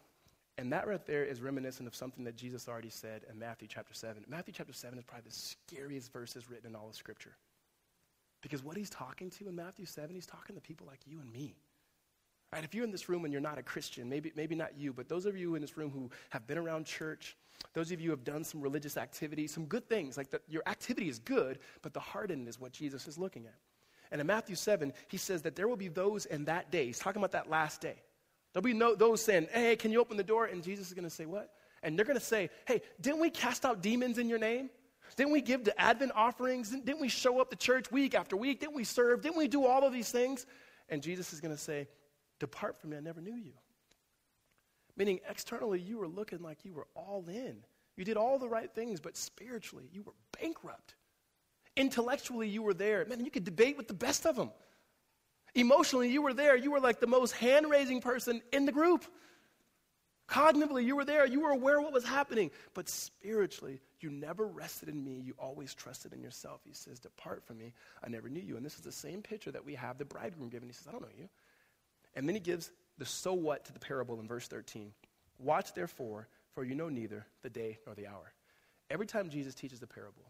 And 0.60 0.74
that 0.74 0.88
right 0.88 1.06
there 1.06 1.24
is 1.24 1.40
reminiscent 1.40 1.88
of 1.88 1.96
something 1.96 2.24
that 2.24 2.36
Jesus 2.36 2.68
already 2.68 2.90
said 2.90 3.22
in 3.30 3.38
Matthew 3.38 3.68
chapter 3.68 3.94
7. 3.94 4.26
Matthew 4.28 4.54
chapter 4.58 4.74
7 4.74 4.98
is 4.98 5.06
probably 5.06 5.30
the 5.30 5.36
scariest 5.36 6.12
verses 6.12 6.50
written 6.50 6.72
in 6.72 6.76
all 6.76 6.90
of 6.90 6.96
Scripture. 6.96 7.36
Because 8.42 8.64
what 8.64 8.76
he's 8.76 8.90
talking 8.90 9.30
to 9.32 9.48
in 9.48 9.56
Matthew 9.56 9.86
7, 9.86 10.14
he's 10.16 10.26
talking 10.26 10.56
to 10.56 10.62
people 10.62 10.88
like 10.88 11.00
you 11.06 11.20
and 11.20 11.32
me. 11.32 11.56
Right, 12.54 12.64
if 12.64 12.74
you're 12.74 12.86
in 12.86 12.92
this 12.92 13.10
room 13.10 13.26
and 13.26 13.32
you're 13.32 13.42
not 13.42 13.58
a 13.58 13.64
Christian, 13.64 14.08
maybe, 14.08 14.32
maybe 14.36 14.56
not 14.56 14.78
you, 14.78 14.94
but 14.94 15.10
those 15.10 15.26
of 15.26 15.36
you 15.36 15.56
in 15.56 15.62
this 15.62 15.76
room 15.76 15.92
who 15.92 16.10
have 16.30 16.48
been 16.48 16.58
around 16.58 16.86
church, 16.86 17.36
those 17.74 17.92
of 17.92 18.00
you 18.00 18.08
who 18.08 18.12
have 18.12 18.24
done 18.24 18.44
some 18.44 18.62
religious 18.62 18.96
activity, 18.96 19.48
some 19.48 19.66
good 19.66 19.88
things, 19.90 20.16
like 20.16 20.30
the, 20.30 20.40
your 20.48 20.64
activity 20.66 21.10
is 21.10 21.20
good, 21.20 21.60
but 21.82 21.94
the 21.94 22.00
heart 22.00 22.32
in 22.32 22.48
is 22.48 22.60
what 22.60 22.72
Jesus 22.72 23.08
is 23.08 23.18
looking 23.18 23.46
at. 23.46 23.56
And 24.12 24.22
in 24.22 24.28
Matthew 24.28 24.56
7, 24.56 24.94
he 25.10 25.18
says 25.18 25.42
that 25.42 25.58
there 25.58 25.68
will 25.68 25.76
be 25.76 25.90
those 25.90 26.26
in 26.26 26.46
that 26.46 26.72
day, 26.72 26.86
he's 26.86 27.00
talking 27.00 27.20
about 27.20 27.34
that 27.34 27.50
last 27.50 27.82
day. 27.82 27.96
There'll 28.54 28.64
be 28.64 28.74
no, 28.74 28.96
those 28.96 29.22
saying, 29.22 29.50
hey, 29.52 29.76
can 29.76 29.92
you 29.92 30.00
open 30.00 30.16
the 30.16 30.24
door? 30.24 30.46
And 30.46 30.64
Jesus 30.64 30.88
is 30.88 30.94
going 30.94 31.04
to 31.04 31.10
say, 31.10 31.26
what? 31.26 31.52
And 31.84 31.98
they're 31.98 32.06
going 32.06 32.18
to 32.18 32.26
say, 32.26 32.50
hey, 32.66 32.82
didn't 33.02 33.20
we 33.20 33.30
cast 33.30 33.66
out 33.66 33.82
demons 33.82 34.18
in 34.18 34.30
your 34.30 34.40
name? 34.40 34.70
Didn't 35.16 35.34
we 35.34 35.42
give 35.42 35.64
the 35.64 35.80
Advent 35.80 36.12
offerings? 36.16 36.72
Didn't 36.72 37.00
we 37.00 37.10
show 37.10 37.40
up 37.40 37.50
to 37.50 37.56
church 37.56 37.92
week 37.92 38.16
after 38.16 38.36
week? 38.36 38.62
Didn't 38.62 38.76
we 38.76 38.84
serve? 38.84 39.22
Didn't 39.22 39.38
we 39.38 39.48
do 39.48 39.66
all 39.66 39.84
of 39.84 39.94
these 39.94 40.12
things? 40.12 40.46
And 40.90 41.04
Jesus 41.04 41.34
is 41.34 41.42
going 41.42 41.56
to 41.56 41.62
say, 41.62 41.88
Depart 42.40 42.80
from 42.80 42.92
me, 42.92 42.98
I 42.98 43.02
never 43.02 43.22
knew 43.22 43.36
you. 43.36 43.54
Meaning, 44.96 45.20
externally, 45.30 45.80
you 45.80 45.98
were 45.98 46.08
looking 46.08 46.42
like 46.42 46.66
you 46.66 46.74
were 46.74 46.88
all 46.96 47.26
in. 47.28 47.58
You 47.96 48.04
did 48.04 48.18
all 48.18 48.40
the 48.40 48.50
right 48.50 48.72
things, 48.74 49.00
but 49.00 49.16
spiritually, 49.16 49.86
you 49.92 50.04
were 50.04 50.14
bankrupt. 50.40 50.96
Intellectually, 51.76 52.50
you 52.50 52.64
were 52.64 52.74
there. 52.74 53.06
Man, 53.06 53.24
you 53.24 53.32
could 53.32 53.44
debate 53.44 53.78
with 53.78 53.88
the 53.88 53.94
best 53.94 54.26
of 54.26 54.36
them. 54.36 54.52
Emotionally, 55.54 56.10
you 56.10 56.22
were 56.22 56.34
there. 56.34 56.56
You 56.56 56.72
were 56.72 56.80
like 56.80 57.00
the 57.00 57.08
most 57.08 57.32
hand 57.32 57.70
raising 57.70 58.02
person 58.02 58.42
in 58.52 58.66
the 58.66 58.72
group. 58.72 59.06
Cognitively, 60.28 60.84
you 60.84 60.96
were 60.96 61.06
there. 61.06 61.26
You 61.26 61.40
were 61.40 61.52
aware 61.52 61.78
of 61.78 61.86
what 61.86 61.94
was 61.94 62.04
happening. 62.04 62.52
But 62.74 62.90
spiritually, 62.90 63.80
you 64.00 64.10
never 64.10 64.46
rested 64.46 64.90
in 64.90 65.04
me. 65.04 65.22
You 65.24 65.34
always 65.40 65.74
trusted 65.74 66.14
in 66.14 66.22
yourself. 66.22 66.62
He 66.66 66.74
says, 66.74 67.00
Depart 67.00 67.46
from 67.46 67.58
me. 67.58 67.74
I 68.04 68.10
never 68.10 68.30
knew 68.30 68.42
you. 68.42 68.58
And 68.58 68.66
this 68.66 68.76
is 68.76 68.82
the 68.82 68.92
same 68.92 69.22
picture 69.22 69.52
that 69.52 69.66
we 69.66 69.76
have 69.76 69.98
the 69.98 70.06
bridegroom 70.06 70.50
giving. 70.50 70.68
He 70.68 70.74
says, 70.74 70.88
I 70.88 70.92
don't 70.92 71.02
know 71.02 71.08
you. 71.18 71.30
And 72.18 72.28
then 72.28 72.36
he 72.36 72.42
gives 72.42 72.72
the 72.98 73.06
so 73.06 73.34
what 73.34 73.64
to 73.66 73.72
the 73.74 73.80
parable 73.80 74.20
in 74.20 74.28
verse 74.28 74.48
13. 74.48 74.92
Watch 75.38 75.74
therefore, 75.76 76.28
for 76.56 76.66
you 76.66 76.74
know 76.74 76.90
neither 76.90 77.28
the 77.44 77.50
day 77.50 77.78
nor 77.86 77.94
the 77.94 78.08
hour. 78.08 78.34
Every 78.90 79.06
time 79.06 79.30
Jesus 79.30 79.54
teaches 79.54 79.84
a 79.84 79.88
parable, 79.88 80.24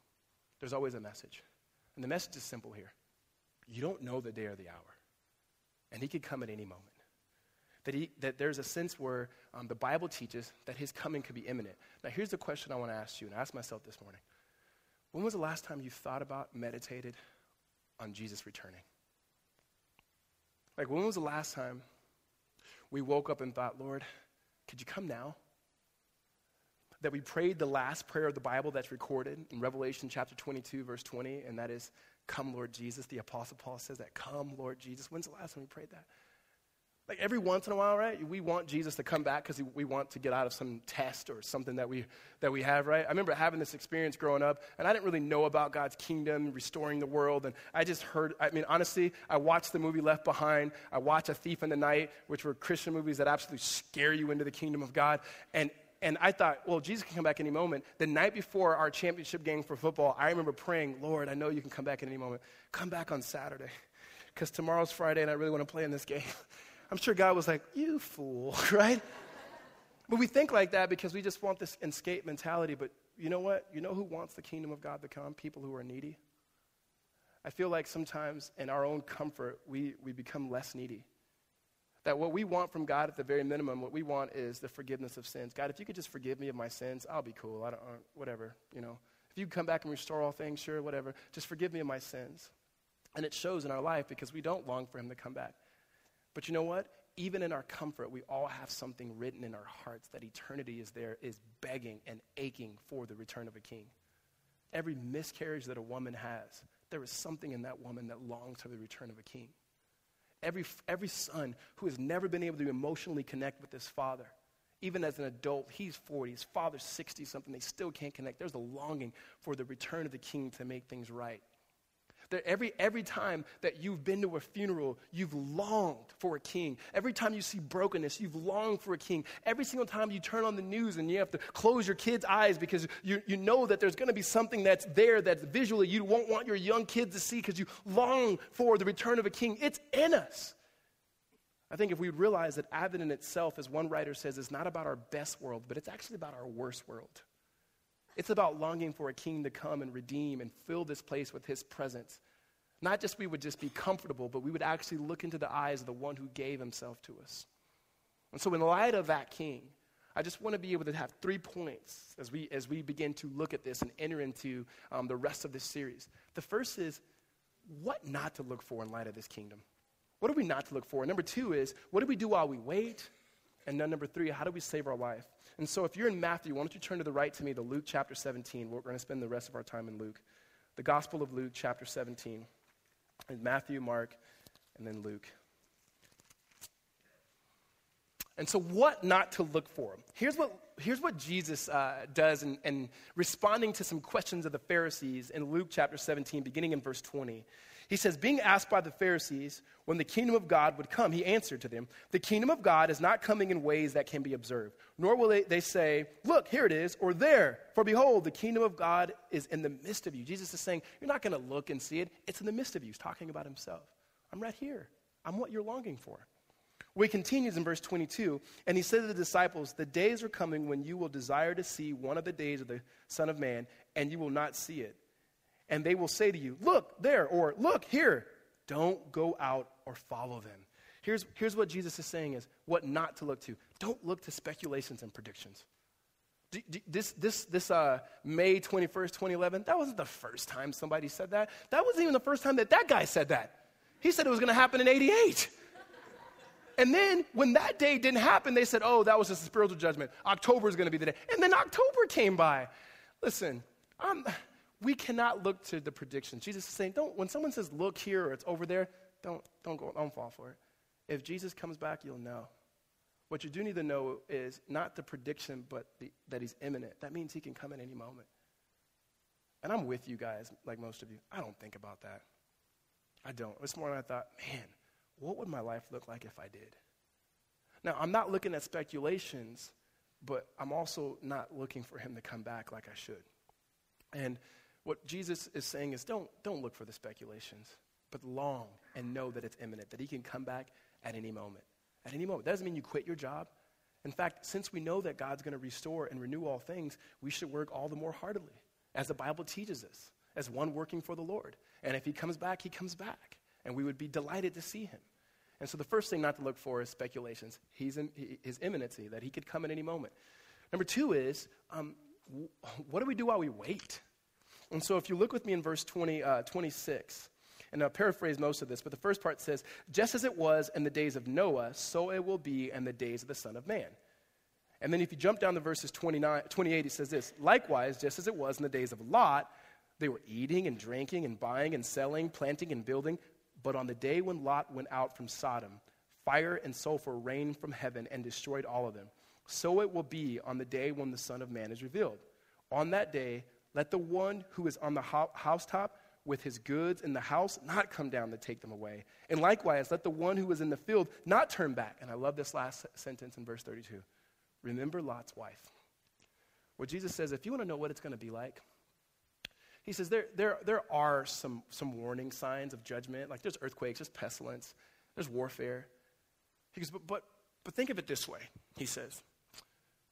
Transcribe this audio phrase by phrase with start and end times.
[0.60, 1.44] there's always a message.
[1.96, 2.92] And the message is simple here
[3.70, 4.98] you don't know the day or the hour.
[5.92, 6.84] And he could come at any moment.
[7.84, 11.36] That, he, that there's a sense where um, the Bible teaches that his coming could
[11.36, 11.76] be imminent.
[12.04, 14.20] Now, here's the question I want to ask you, and I asked myself this morning.
[15.12, 17.16] When was the last time you thought about, meditated
[18.00, 18.82] on Jesus returning?
[20.78, 21.82] Like, when was the last time
[22.92, 24.04] we woke up and thought, Lord,
[24.68, 25.36] could you come now?
[27.02, 30.84] That we prayed the last prayer of the Bible that's recorded in Revelation chapter 22,
[30.84, 31.92] verse 20, and that is,
[32.28, 33.06] Come, Lord Jesus.
[33.06, 35.12] The Apostle Paul says that, Come, Lord Jesus.
[35.12, 36.06] When's the last time we prayed that?
[37.10, 38.22] Like every once in a while, right?
[38.28, 41.30] We want Jesus to come back because we want to get out of some test
[41.30, 42.04] or something that we,
[42.42, 43.06] that we have, right?
[43.06, 46.52] I remember having this experience growing up, and I didn't really know about God's kingdom,
[46.52, 50.26] restoring the world, and I just heard, I mean, honestly, I watched the movie Left
[50.26, 50.74] Behind.
[50.92, 54.32] I watched A Thief in the Night, which were Christian movies that absolutely scare you
[54.32, 55.22] into the kingdom of God.
[55.54, 57.86] And, and I thought, well, Jesus can come back any moment.
[58.00, 61.62] The night before our championship game for football, I remember praying, Lord, I know you
[61.62, 62.42] can come back at any moment.
[62.74, 63.72] Come back on Saturday,
[64.34, 66.22] because tomorrow's Friday, and I really want to play in this game.
[66.92, 69.02] I'm sure God was like, You fool, right?
[70.10, 72.76] but we think like that because we just want this escape mentality.
[72.76, 73.66] But you know what?
[73.74, 75.34] You know who wants the kingdom of God to come?
[75.34, 76.18] People who are needy.
[77.44, 81.04] I feel like sometimes in our own comfort, we, we become less needy.
[82.04, 84.70] That what we want from God at the very minimum, what we want is the
[84.70, 85.54] forgiveness of sins.
[85.54, 87.64] God, if you could just forgive me of my sins, I'll be cool.
[87.64, 88.98] I don't, uh, whatever, you know.
[89.30, 91.16] If you come back and restore all things, sure, whatever.
[91.32, 92.50] Just forgive me of my sins.
[93.16, 95.54] And it shows in our life because we don't long for Him to come back.
[96.38, 96.86] But you know what?
[97.16, 100.92] Even in our comfort, we all have something written in our hearts that eternity is
[100.92, 103.88] there, is begging and aching for the return of a king.
[104.72, 108.68] Every miscarriage that a woman has, there is something in that woman that longs for
[108.68, 109.48] the return of a king.
[110.44, 114.28] Every, every son who has never been able to emotionally connect with his father,
[114.84, 118.38] even as an adult, he's 40, his father's 60 something, they still can't connect.
[118.38, 121.42] There's a longing for the return of the king to make things right.
[122.30, 126.78] That every, every time that you've been to a funeral, you've longed for a king.
[126.94, 129.24] Every time you see brokenness, you've longed for a king.
[129.46, 132.26] Every single time you turn on the news and you have to close your kids'
[132.26, 135.88] eyes because you, you know that there's going to be something that's there that's visually
[135.88, 139.26] you won't want your young kids to see because you long for the return of
[139.26, 139.58] a king.
[139.62, 140.54] It's in us.
[141.70, 144.68] I think if we realize that Advent in itself, as one writer says, is not
[144.68, 147.22] about our best world, but it's actually about our worst world.
[148.18, 151.46] It's about longing for a king to come and redeem and fill this place with
[151.46, 152.20] his presence.
[152.82, 155.82] Not just we would just be comfortable, but we would actually look into the eyes
[155.82, 157.46] of the one who gave himself to us.
[158.32, 159.62] And so, in light of that king,
[160.16, 163.14] I just want to be able to have three points as we, as we begin
[163.16, 166.10] to look at this and enter into um, the rest of this series.
[166.34, 167.02] The first is
[167.84, 169.60] what not to look for in light of this kingdom.
[170.20, 171.06] What are we not to look for?
[171.06, 173.08] Number two is what do we do while we wait?
[173.68, 175.28] And then number three, how do we save our life?
[175.60, 177.54] And so if you're in Matthew, why don't you turn to the right to me
[177.54, 178.70] to Luke chapter 17.
[178.70, 180.22] We're going to spend the rest of our time in Luke.
[180.76, 182.46] The Gospel of Luke chapter 17.
[183.30, 184.16] And Matthew, Mark,
[184.78, 185.28] and then Luke.
[188.38, 189.98] And so, what not to look for?
[190.14, 194.60] Here's what, here's what Jesus uh, does in, in responding to some questions of the
[194.60, 197.44] Pharisees in Luke chapter 17, beginning in verse 20.
[197.88, 201.24] He says, Being asked by the Pharisees when the kingdom of God would come, he
[201.24, 204.34] answered to them, The kingdom of God is not coming in ways that can be
[204.34, 207.60] observed, nor will they, they say, Look, here it is, or there.
[207.74, 210.24] For behold, the kingdom of God is in the midst of you.
[210.24, 212.76] Jesus is saying, You're not going to look and see it, it's in the midst
[212.76, 212.88] of you.
[212.88, 213.84] He's talking about himself.
[214.34, 214.90] I'm right here.
[215.24, 216.20] I'm what you're longing for.
[216.96, 220.30] Well, he continues in verse 22, and he said to the disciples, The days are
[220.30, 223.38] coming when you will desire to see one of the days of the Son of
[223.38, 224.96] Man, and you will not see it.
[225.70, 228.28] And they will say to you, Look there, or Look here.
[228.68, 230.60] Don't go out or follow them.
[231.02, 233.56] Here's, here's what Jesus is saying is what not to look to.
[233.80, 235.64] Don't look to speculations and predictions.
[236.86, 241.50] This, this, this uh, May 21st, 2011, that wasn't the first time somebody said that.
[241.70, 243.56] That wasn't even the first time that that guy said that.
[244.00, 245.50] He said it was going to happen in 88.
[246.78, 249.78] And then when that day didn't happen, they said, oh, that was just a spiritual
[249.78, 250.12] judgment.
[250.26, 251.16] October is going to be the day.
[251.32, 252.68] And then October came by.
[253.24, 253.64] Listen,
[254.00, 254.26] um,
[254.82, 256.44] we cannot look to the predictions.
[256.44, 258.90] Jesus is saying, don't, when someone says, look here or it's over there,
[259.24, 260.58] don't, don't go, don't fall for it.
[261.08, 262.48] If Jesus comes back, you'll know.
[263.30, 266.94] What you do need to know is not the prediction, but the, that he's imminent.
[267.02, 268.28] That means he can come at any moment.
[269.64, 271.18] And I'm with you guys, like most of you.
[271.32, 272.22] I don't think about that.
[273.26, 273.60] I don't.
[273.62, 274.64] This morning I thought, man,
[275.20, 276.76] what would my life look like if I did?
[277.84, 279.72] Now, I'm not looking at speculations,
[280.26, 283.24] but I'm also not looking for him to come back like I should.
[284.14, 284.40] And
[284.88, 287.68] what Jesus is saying is don't, don't look for the speculations,
[288.10, 290.68] but long and know that it's imminent, that he can come back
[291.04, 291.66] at any moment.
[292.06, 292.46] At any moment.
[292.46, 293.48] That doesn't mean you quit your job.
[294.06, 297.30] In fact, since we know that God's going to restore and renew all things, we
[297.30, 298.54] should work all the more heartily,
[298.96, 301.58] as the Bible teaches us, as one working for the Lord.
[301.84, 304.86] And if he comes back, he comes back and we would be delighted to see
[304.86, 305.00] him.
[305.60, 307.60] And so the first thing not to look for is speculations.
[307.74, 308.10] He's in,
[308.42, 310.14] his imminency, that he could come at any moment.
[310.72, 311.96] Number two is, um,
[312.90, 314.00] what do we do while we wait?
[314.72, 317.30] And so if you look with me in verse 20, uh, 26,
[317.72, 320.70] and I'll paraphrase most of this, but the first part says, Just as it was
[320.76, 323.56] in the days of Noah, so it will be in the days of the Son
[323.56, 323.88] of Man.
[324.82, 328.20] And then if you jump down to verses 29, 28, he says this Likewise, just
[328.20, 329.50] as it was in the days of Lot,
[330.00, 333.18] they were eating and drinking and buying and selling, planting and building.
[333.64, 335.72] But on the day when Lot went out from Sodom,
[336.24, 339.08] fire and sulfur rained from heaven and destroyed all of them.
[339.48, 342.20] So it will be on the day when the Son of Man is revealed.
[342.72, 343.46] On that day,
[343.78, 347.92] let the one who is on the housetop with his goods in the house not
[347.92, 349.06] come down to take them away.
[349.30, 351.98] And likewise, let the one who is in the field not turn back.
[352.02, 354.02] And I love this last sentence in verse 32.
[354.64, 355.60] Remember Lot's wife.
[356.78, 358.60] What Jesus says, if you want to know what it's going to be like,
[359.84, 364.00] he says there, there, there are some, some warning signs of judgment, like there's earthquakes,
[364.00, 364.74] there's pestilence,
[365.16, 365.86] there's warfare.
[366.74, 367.24] He goes, but, but,
[367.64, 368.40] but think of it this way,
[368.76, 369.22] he says.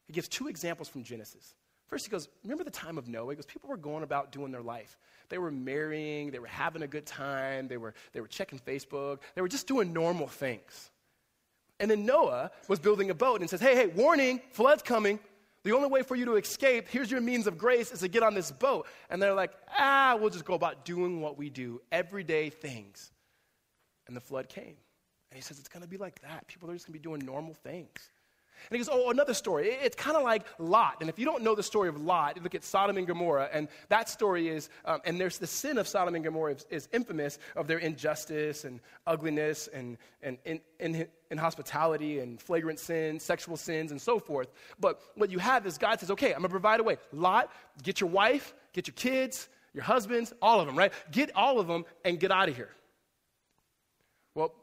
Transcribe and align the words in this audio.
He 0.06 0.14
gives 0.14 0.28
two 0.28 0.50
examples 0.50 0.88
from 0.88 1.04
Genesis. 1.04 1.56
First, 1.88 2.06
he 2.06 2.12
goes, 2.12 2.28
Remember 2.44 2.64
the 2.64 2.72
time 2.72 2.98
of 2.98 3.08
Noah? 3.08 3.32
He 3.32 3.36
goes, 3.36 3.46
People 3.46 3.70
were 3.70 3.78
going 3.78 4.04
about 4.04 4.32
doing 4.32 4.52
their 4.52 4.62
life. 4.62 4.98
They 5.30 5.38
were 5.38 5.52
marrying, 5.52 6.32
they 6.32 6.40
were 6.40 6.48
having 6.48 6.84
a 6.84 6.88
good 6.88 7.06
time, 7.06 7.68
they 7.68 7.78
were, 7.78 7.94
they 8.14 8.22
were 8.22 8.28
checking 8.28 8.60
Facebook, 8.60 9.20
they 9.36 9.42
were 9.42 9.48
just 9.48 9.68
doing 9.68 9.94
normal 9.94 10.28
things. 10.28 10.92
And 11.80 11.92
then 11.92 12.06
Noah 12.06 12.52
was 12.68 12.80
building 12.80 13.10
a 13.10 13.14
boat 13.14 13.42
and 13.42 13.50
says, 13.50 13.62
Hey, 13.62 13.76
hey, 13.76 13.88
warning, 13.88 14.42
flood's 14.52 14.84
coming. 14.84 15.20
The 15.66 15.72
only 15.72 15.90
way 15.90 16.04
for 16.04 16.16
you 16.16 16.26
to 16.26 16.36
escape, 16.36 16.88
here's 16.88 17.10
your 17.10 17.22
means 17.22 17.48
of 17.48 17.58
grace, 17.58 17.92
is 17.92 18.02
to 18.02 18.08
get 18.08 18.22
on 18.22 18.36
this 18.36 18.52
boat. 18.52 18.86
And 19.10 19.20
they're 19.20 19.34
like, 19.34 19.52
ah, 19.76 20.16
we'll 20.22 20.30
just 20.30 20.46
go 20.46 20.54
about 20.54 20.86
doing 20.86 21.22
what 21.22 21.40
we 21.40 21.50
do, 21.50 21.82
everyday 21.92 22.52
things. 22.52 23.12
And 24.06 24.16
the 24.16 24.22
flood 24.22 24.48
came. 24.48 24.76
And 25.32 25.34
he 25.34 25.42
says, 25.42 25.58
it's 25.58 25.68
going 25.68 25.82
to 25.82 25.90
be 25.90 25.98
like 25.98 26.22
that. 26.22 26.46
People 26.48 26.70
are 26.70 26.74
just 26.74 26.86
going 26.86 26.94
to 26.94 27.00
be 27.00 27.04
doing 27.04 27.26
normal 27.26 27.56
things. 27.56 28.12
And 28.70 28.78
he 28.78 28.78
goes, 28.78 28.90
Oh, 28.92 29.10
another 29.10 29.34
story. 29.34 29.70
It's 29.70 29.96
kind 29.96 30.18
of 30.18 30.24
like 30.24 30.44
Lot. 30.58 30.98
And 31.02 31.10
if 31.10 31.20
you 31.20 31.26
don't 31.26 31.44
know 31.44 31.56
the 31.56 31.64
story 31.64 31.90
of 31.90 32.02
Lot, 32.02 32.42
look 32.42 32.56
at 32.56 32.64
Sodom 32.64 32.98
and 32.98 33.06
Gomorrah. 33.06 33.50
And 33.52 33.68
that 33.90 34.10
story 34.10 34.50
is, 34.50 34.70
um, 34.86 35.02
and 35.06 35.20
there's 35.20 35.38
the 35.38 35.48
sin 35.48 35.78
of 35.78 35.88
Sodom 35.88 36.16
and 36.16 36.24
Gomorrah 36.24 36.54
is, 36.54 36.66
is 36.70 36.90
infamous 36.94 37.40
of 37.56 37.68
their 37.68 37.80
injustice 37.80 38.64
and 38.64 38.80
ugliness 39.06 39.68
and, 39.68 39.98
and 40.22 40.38
in, 40.46 40.62
in, 40.80 41.08
inhospitality 41.32 42.20
and 42.20 42.42
flagrant 42.42 42.80
sins, 42.80 43.24
sexual 43.24 43.58
sins, 43.58 43.92
and 43.92 44.02
so 44.02 44.20
forth. 44.20 44.52
But 44.80 45.02
what 45.16 45.30
you 45.30 45.40
have 45.40 45.66
is 45.66 45.78
God 45.78 46.00
says, 46.00 46.12
Okay, 46.12 46.34
I'm 46.34 46.40
going 46.40 46.44
to 46.44 46.50
provide 46.50 46.80
a 46.80 46.84
way. 46.84 46.98
Lot, 47.12 47.52
get 47.84 48.02
your 48.02 48.10
wife, 48.10 48.54
get 48.74 48.88
your 48.88 48.96
kids, 48.96 49.50
your 49.74 49.84
husbands, 49.84 50.34
all 50.42 50.60
of 50.60 50.68
them, 50.68 50.78
right? 50.78 50.94
Get 51.12 51.36
all 51.36 51.60
of 51.60 51.68
them 51.68 51.86
and 52.04 52.20
get 52.20 52.32
out 52.32 52.48
of 52.50 52.56
here. 52.56 52.70
Well, 54.34 54.54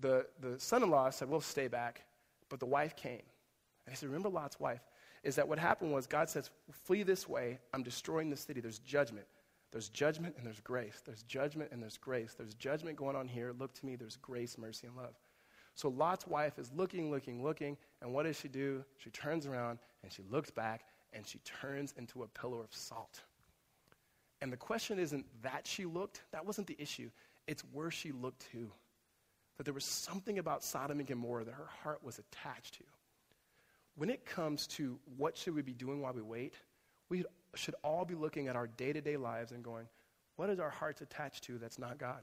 the, 0.00 0.26
the 0.40 0.58
son 0.58 0.82
in 0.82 0.90
law 0.90 1.10
said, 1.10 1.28
We'll 1.28 1.40
stay 1.40 1.68
back. 1.68 2.02
But 2.50 2.60
the 2.60 2.66
wife 2.66 2.94
came. 2.94 3.22
And 3.86 3.94
he 3.94 3.96
said, 3.96 4.10
Remember 4.10 4.28
Lot's 4.28 4.60
wife? 4.60 4.82
Is 5.22 5.36
that 5.36 5.48
what 5.48 5.58
happened 5.58 5.92
was 5.92 6.06
God 6.06 6.28
says, 6.28 6.50
Flee 6.84 7.02
this 7.02 7.26
way. 7.26 7.58
I'm 7.72 7.82
destroying 7.82 8.28
the 8.28 8.36
city. 8.36 8.60
There's 8.60 8.80
judgment. 8.80 9.26
There's 9.72 9.88
judgment 9.88 10.34
and 10.36 10.44
there's 10.44 10.60
grace. 10.60 11.00
There's 11.04 11.22
judgment 11.22 11.70
and 11.72 11.82
there's 11.82 11.96
grace. 11.96 12.34
There's 12.36 12.54
judgment 12.54 12.96
going 12.96 13.16
on 13.16 13.28
here. 13.28 13.54
Look 13.58 13.72
to 13.74 13.86
me. 13.86 13.96
There's 13.96 14.16
grace, 14.16 14.58
mercy, 14.58 14.86
and 14.88 14.96
love. 14.96 15.14
So 15.74 15.88
Lot's 15.88 16.26
wife 16.26 16.58
is 16.58 16.70
looking, 16.74 17.10
looking, 17.10 17.42
looking. 17.42 17.76
And 18.02 18.12
what 18.12 18.24
does 18.24 18.38
she 18.38 18.48
do? 18.48 18.84
She 18.98 19.10
turns 19.10 19.46
around 19.46 19.78
and 20.02 20.12
she 20.12 20.22
looks 20.30 20.50
back 20.50 20.82
and 21.12 21.26
she 21.26 21.38
turns 21.38 21.94
into 21.96 22.22
a 22.22 22.28
pillar 22.28 22.60
of 22.60 22.74
salt. 22.74 23.20
And 24.42 24.52
the 24.52 24.56
question 24.56 24.98
isn't 24.98 25.26
that 25.42 25.66
she 25.66 25.84
looked, 25.84 26.22
that 26.32 26.44
wasn't 26.44 26.66
the 26.66 26.76
issue. 26.78 27.10
It's 27.46 27.62
where 27.72 27.90
she 27.90 28.12
looked 28.12 28.50
to. 28.52 28.70
That 29.60 29.64
there 29.64 29.74
was 29.74 29.84
something 29.84 30.38
about 30.38 30.64
Sodom 30.64 31.00
and 31.00 31.06
Gomorrah 31.06 31.44
that 31.44 31.52
her 31.52 31.68
heart 31.82 32.02
was 32.02 32.18
attached 32.18 32.78
to 32.78 32.84
when 34.00 34.08
it 34.08 34.24
comes 34.24 34.66
to 34.66 34.98
what 35.18 35.36
should 35.36 35.54
we 35.54 35.60
be 35.60 35.74
doing 35.74 36.00
while 36.00 36.14
we 36.14 36.22
wait, 36.22 36.54
we 37.10 37.22
should 37.54 37.74
all 37.84 38.06
be 38.06 38.14
looking 38.14 38.48
at 38.48 38.56
our 38.56 38.66
day-to-day 38.66 39.18
lives 39.18 39.52
and 39.52 39.62
going, 39.62 39.86
what 40.36 40.48
is 40.48 40.58
our 40.58 40.70
hearts 40.70 41.02
attached 41.02 41.44
to 41.44 41.58
that's 41.58 41.78
not 41.78 41.98
God? 41.98 42.22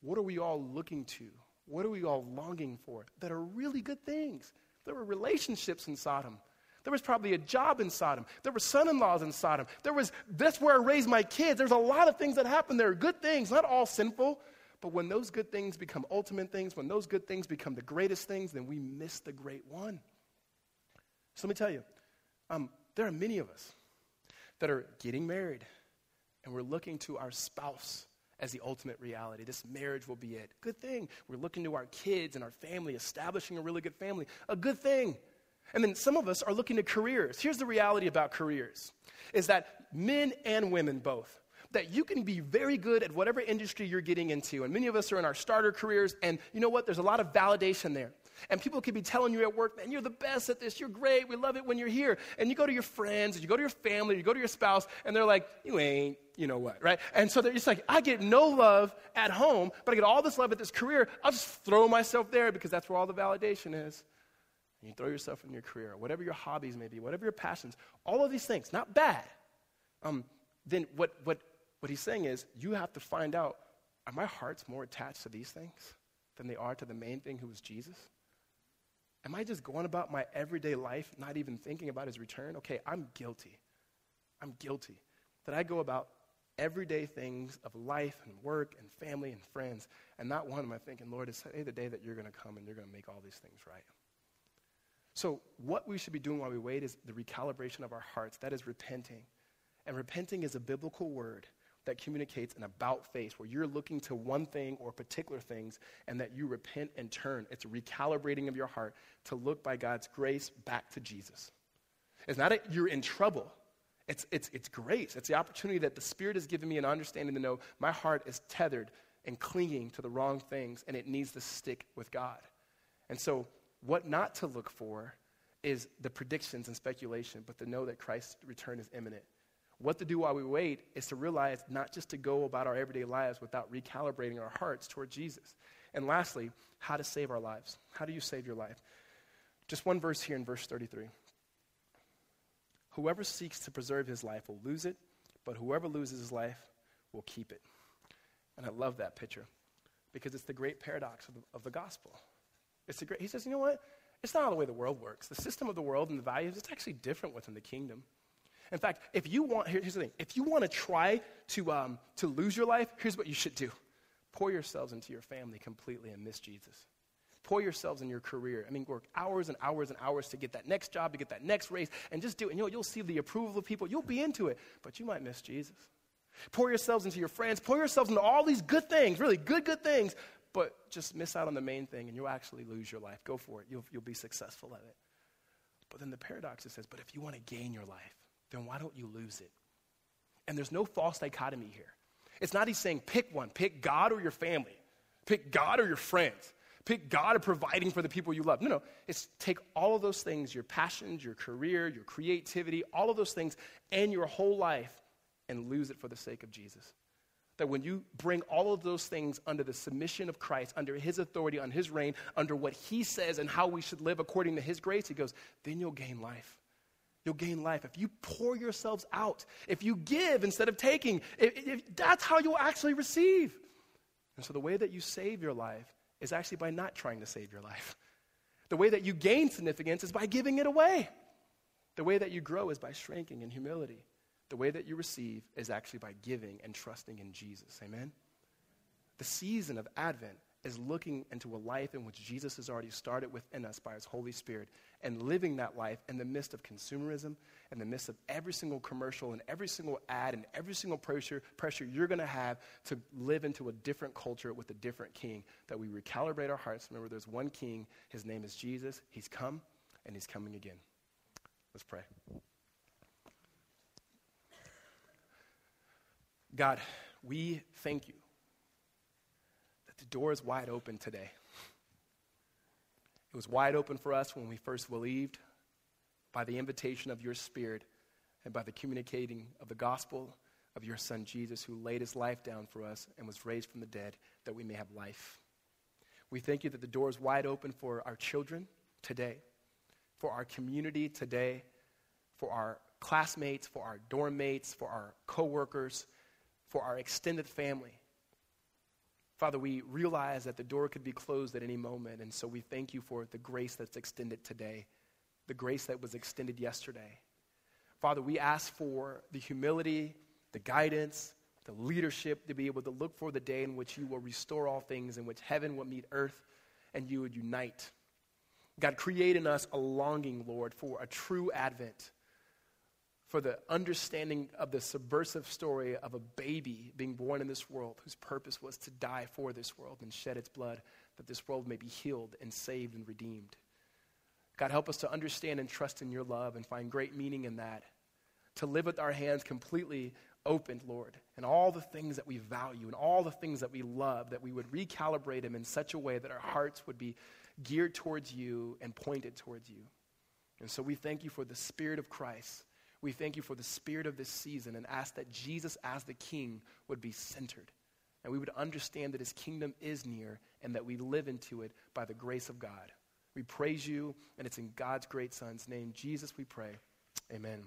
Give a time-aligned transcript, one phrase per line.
[0.00, 1.24] What are we all looking to?
[1.66, 4.52] What are we all longing for that are really good things?
[4.84, 6.38] There were relationships in Sodom.
[6.84, 8.24] There was probably a job in Sodom.
[8.44, 9.66] There were son in laws in Sodom.
[9.82, 11.58] There was, that's where I raised my kids.
[11.58, 14.38] There's a lot of things that happen there, good things, not all sinful.
[14.84, 18.28] But when those good things become ultimate things, when those good things become the greatest
[18.28, 19.98] things, then we miss the great one.
[21.36, 21.82] So let me tell you,
[22.50, 23.74] um, there are many of us
[24.58, 25.64] that are getting married
[26.44, 28.06] and we're looking to our spouse
[28.40, 29.42] as the ultimate reality.
[29.44, 30.50] This marriage will be it.
[30.60, 31.08] Good thing.
[31.28, 34.26] We're looking to our kids and our family, establishing a really good family.
[34.50, 35.16] A good thing.
[35.72, 37.40] And then some of us are looking to careers.
[37.40, 38.92] Here's the reality about careers
[39.32, 41.40] is that men and women both
[41.74, 44.64] that you can be very good at whatever industry you're getting into.
[44.64, 46.86] And many of us are in our starter careers, and you know what?
[46.86, 48.12] There's a lot of validation there.
[48.50, 50.88] And people could be telling you at work, man, you're the best at this, you're
[50.88, 52.18] great, we love it when you're here.
[52.38, 54.48] And you go to your friends, you go to your family, you go to your
[54.48, 56.98] spouse, and they're like, you ain't, you know what, right?
[57.14, 60.22] And so they're just like, I get no love at home, but I get all
[60.22, 61.08] this love at this career.
[61.22, 64.02] I'll just throw myself there because that's where all the validation is.
[64.80, 67.76] And you throw yourself in your career, whatever your hobbies may be, whatever your passions,
[68.04, 69.24] all of these things, not bad.
[70.02, 70.24] Um,
[70.66, 71.38] then what, what,
[71.84, 73.56] what he's saying is, you have to find out,
[74.06, 75.92] are my hearts more attached to these things
[76.38, 78.08] than they are to the main thing who is Jesus?
[79.26, 82.56] Am I just going about my everyday life, not even thinking about his return?
[82.56, 83.58] Okay, I'm guilty.
[84.40, 84.96] I'm guilty
[85.44, 86.08] that I go about
[86.56, 89.86] everyday things of life and work and family and friends,
[90.18, 92.56] and not one am I thinking, Lord, today the day that you're going to come
[92.56, 93.84] and you're going to make all these things right?
[95.12, 98.38] So, what we should be doing while we wait is the recalibration of our hearts.
[98.38, 99.20] That is repenting.
[99.84, 101.46] And repenting is a biblical word
[101.86, 106.20] that communicates an about face where you're looking to one thing or particular things and
[106.20, 107.46] that you repent and turn.
[107.50, 108.94] It's recalibrating of your heart
[109.26, 111.50] to look by God's grace back to Jesus.
[112.26, 113.52] It's not that you're in trouble.
[114.08, 115.16] It's, it's, it's grace.
[115.16, 118.22] It's the opportunity that the Spirit has given me an understanding to know my heart
[118.26, 118.90] is tethered
[119.24, 122.38] and clinging to the wrong things and it needs to stick with God.
[123.08, 123.46] And so,
[123.82, 125.14] what not to look for
[125.62, 129.22] is the predictions and speculation, but to know that Christ's return is imminent
[129.84, 132.74] what to do while we wait is to realize not just to go about our
[132.74, 135.54] everyday lives without recalibrating our hearts toward Jesus.
[135.92, 137.76] And lastly, how to save our lives.
[137.90, 138.80] How do you save your life?
[139.68, 141.04] Just one verse here in verse 33.
[142.92, 144.96] Whoever seeks to preserve his life will lose it,
[145.44, 146.58] but whoever loses his life
[147.12, 147.60] will keep it.
[148.56, 149.44] And I love that picture
[150.14, 152.12] because it's the great paradox of the, of the gospel.
[152.88, 153.80] It's the great, he says, you know what?
[154.22, 155.28] It's not the way the world works.
[155.28, 158.02] The system of the world and the values, it's actually different within the kingdom.
[158.72, 161.98] In fact, if you want, here's the thing if you want to try to, um,
[162.16, 163.70] to lose your life, here's what you should do
[164.32, 166.74] pour yourselves into your family completely and miss Jesus.
[167.44, 168.64] Pour yourselves in your career.
[168.66, 171.28] I mean, work hours and hours and hours to get that next job, to get
[171.28, 172.50] that next raise, and just do it.
[172.50, 173.86] And you'll, you'll see the approval of people.
[173.86, 175.76] You'll be into it, but you might miss Jesus.
[176.52, 177.60] Pour yourselves into your friends.
[177.60, 180.16] Pour yourselves into all these good things, really good, good things,
[180.52, 183.22] but just miss out on the main thing and you'll actually lose your life.
[183.24, 183.66] Go for it.
[183.68, 184.96] You'll, you'll be successful at it.
[185.90, 188.14] But then the paradox it says, but if you want to gain your life,
[188.54, 189.50] then why don't you lose it?
[190.46, 191.92] And there's no false dichotomy here.
[192.40, 194.76] It's not he's saying pick one, pick God or your family,
[195.26, 196.52] pick God or your friends,
[196.84, 198.60] pick God or providing for the people you love.
[198.60, 198.82] No, no.
[199.08, 203.32] It's take all of those things your passions, your career, your creativity, all of those
[203.32, 203.56] things,
[203.90, 204.92] and your whole life
[205.48, 206.92] and lose it for the sake of Jesus.
[207.58, 211.18] That when you bring all of those things under the submission of Christ, under his
[211.20, 214.60] authority, on his reign, under what he says and how we should live according to
[214.60, 216.58] his grace, he goes, then you'll gain life
[217.24, 217.84] you'll gain life.
[217.84, 222.38] If you pour yourselves out, if you give instead of taking, if, if, that's how
[222.38, 223.54] you'll actually receive.
[224.36, 225.86] And so the way that you save your life
[226.20, 227.96] is actually by not trying to save your life.
[228.70, 231.08] The way that you gain significance is by giving it away.
[231.96, 234.02] The way that you grow is by shrinking in humility.
[234.48, 237.78] The way that you receive is actually by giving and trusting in Jesus.
[237.84, 238.10] Amen?
[239.18, 243.32] The season of Advent is looking into a life in which Jesus has already started
[243.32, 244.68] within us by his Holy Spirit
[245.02, 247.36] and living that life in the midst of consumerism,
[247.70, 251.42] in the midst of every single commercial and every single ad and every single pressure,
[251.56, 255.44] pressure you're going to have to live into a different culture with a different king.
[255.68, 256.88] That we recalibrate our hearts.
[256.90, 257.86] Remember, there's one king.
[258.08, 259.02] His name is Jesus.
[259.10, 259.60] He's come
[260.06, 260.76] and he's coming again.
[261.74, 262.00] Let's pray.
[266.56, 266.78] God,
[267.22, 268.14] we thank you
[269.96, 271.30] that the door is wide open today.
[273.32, 275.38] It was wide open for us when we first believed
[276.32, 277.84] by the invitation of your Spirit
[278.44, 280.36] and by the communicating of the gospel
[280.76, 283.80] of your Son Jesus, who laid his life down for us and was raised from
[283.80, 285.40] the dead that we may have life.
[286.30, 288.66] We thank you that the door is wide open for our children
[289.02, 289.36] today,
[290.18, 291.62] for our community today,
[292.36, 296.06] for our classmates, for our dorm mates, for our coworkers,
[296.68, 297.92] for our extended family.
[299.44, 302.62] Father, we realize that the door could be closed at any moment, and so we
[302.62, 304.86] thank you for the grace that's extended today,
[305.48, 307.18] the grace that was extended yesterday.
[308.00, 310.14] Father, we ask for the humility,
[310.52, 311.34] the guidance,
[311.66, 314.66] the leadership to be able to look for the day in which you will restore
[314.66, 316.46] all things, in which heaven will meet earth
[316.94, 317.90] and you would unite.
[318.80, 322.12] God, create in us a longing, Lord, for a true advent
[323.34, 327.96] for the understanding of the subversive story of a baby being born in this world
[328.04, 330.80] whose purpose was to die for this world and shed its blood
[331.16, 333.56] that this world may be healed and saved and redeemed.
[334.56, 337.56] God, help us to understand and trust in your love and find great meaning in
[337.56, 337.82] that.
[338.58, 340.14] To live with our hands completely
[340.46, 343.82] opened, Lord, and all the things that we value and all the things that we
[343.82, 347.16] love, that we would recalibrate them in such a way that our hearts would be
[347.64, 349.82] geared towards you and pointed towards you.
[350.60, 352.62] And so we thank you for the Spirit of Christ.
[353.04, 356.14] We thank you for the spirit of this season and ask that Jesus, as the
[356.14, 357.70] King, would be centered.
[358.24, 361.72] And we would understand that his kingdom is near and that we live into it
[361.92, 362.92] by the grace of God.
[363.36, 366.70] We praise you, and it's in God's great Son's name, Jesus, we pray.
[367.30, 367.64] Amen.